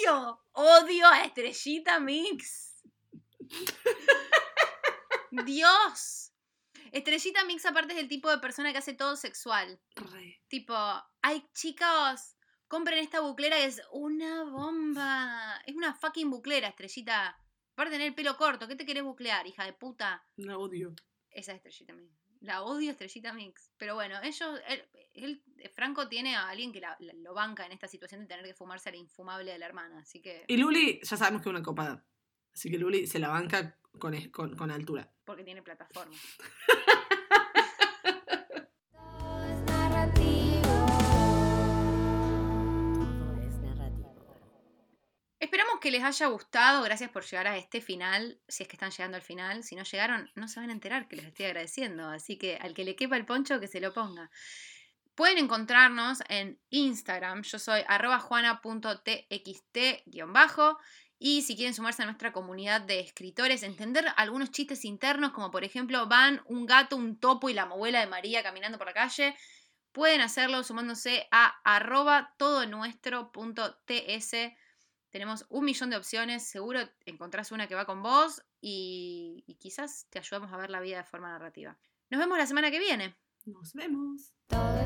[0.06, 2.74] Odio, odio a Estrellita Mix.
[5.46, 6.32] Dios.
[6.92, 9.80] Estrellita Mix aparte es el tipo de persona que hace todo sexual.
[9.96, 10.42] Re.
[10.48, 10.76] Tipo,
[11.22, 12.36] ay chicos,
[12.68, 15.62] compren esta buclera que es una bomba.
[15.66, 17.38] Es una fucking buclera, Estrellita.
[17.74, 20.24] Aparte tener el pelo corto, ¿qué te querés buclear, hija de puta?
[20.36, 20.94] La odio.
[21.32, 22.14] Esa es Estrellita Mix.
[22.42, 23.72] La odio Estrellita Mix.
[23.78, 27.72] Pero bueno, ellos, él, él- Franco tiene a alguien que la- la- lo banca en
[27.72, 30.00] esta situación de tener que fumarse a la infumable de la hermana.
[30.00, 32.06] Así que, Y Luli, ya sabemos que es una copada.
[32.54, 35.10] Así que Luli se la banca con, con, con altura.
[35.26, 36.16] porque tiene plataforma.
[38.92, 40.62] Todo es narrativo.
[42.94, 44.36] Todo es narrativo.
[45.40, 46.84] Esperamos que les haya gustado.
[46.84, 48.40] Gracias por llegar a este final.
[48.48, 49.64] Si es que están llegando al final.
[49.64, 52.08] Si no llegaron, no se van a enterar que les estoy agradeciendo.
[52.10, 54.30] Así que al que le quepa el poncho, que se lo ponga.
[55.16, 57.44] Pueden encontrarnos en Instagram.
[57.44, 60.78] Yo soy arroba juana.txt-bajo.
[61.26, 65.64] Y si quieren sumarse a nuestra comunidad de escritores, entender algunos chistes internos, como por
[65.64, 69.34] ejemplo van un gato, un topo y la abuela de María caminando por la calle,
[69.94, 74.36] pueden hacerlo sumándose a arroba todonuestro.ts.
[75.12, 80.08] Tenemos un millón de opciones, seguro encontrás una que va con vos y, y quizás
[80.10, 81.78] te ayudamos a ver la vida de forma narrativa.
[82.10, 83.16] Nos vemos la semana que viene.
[83.46, 84.34] Nos vemos.
[84.48, 84.82] Todo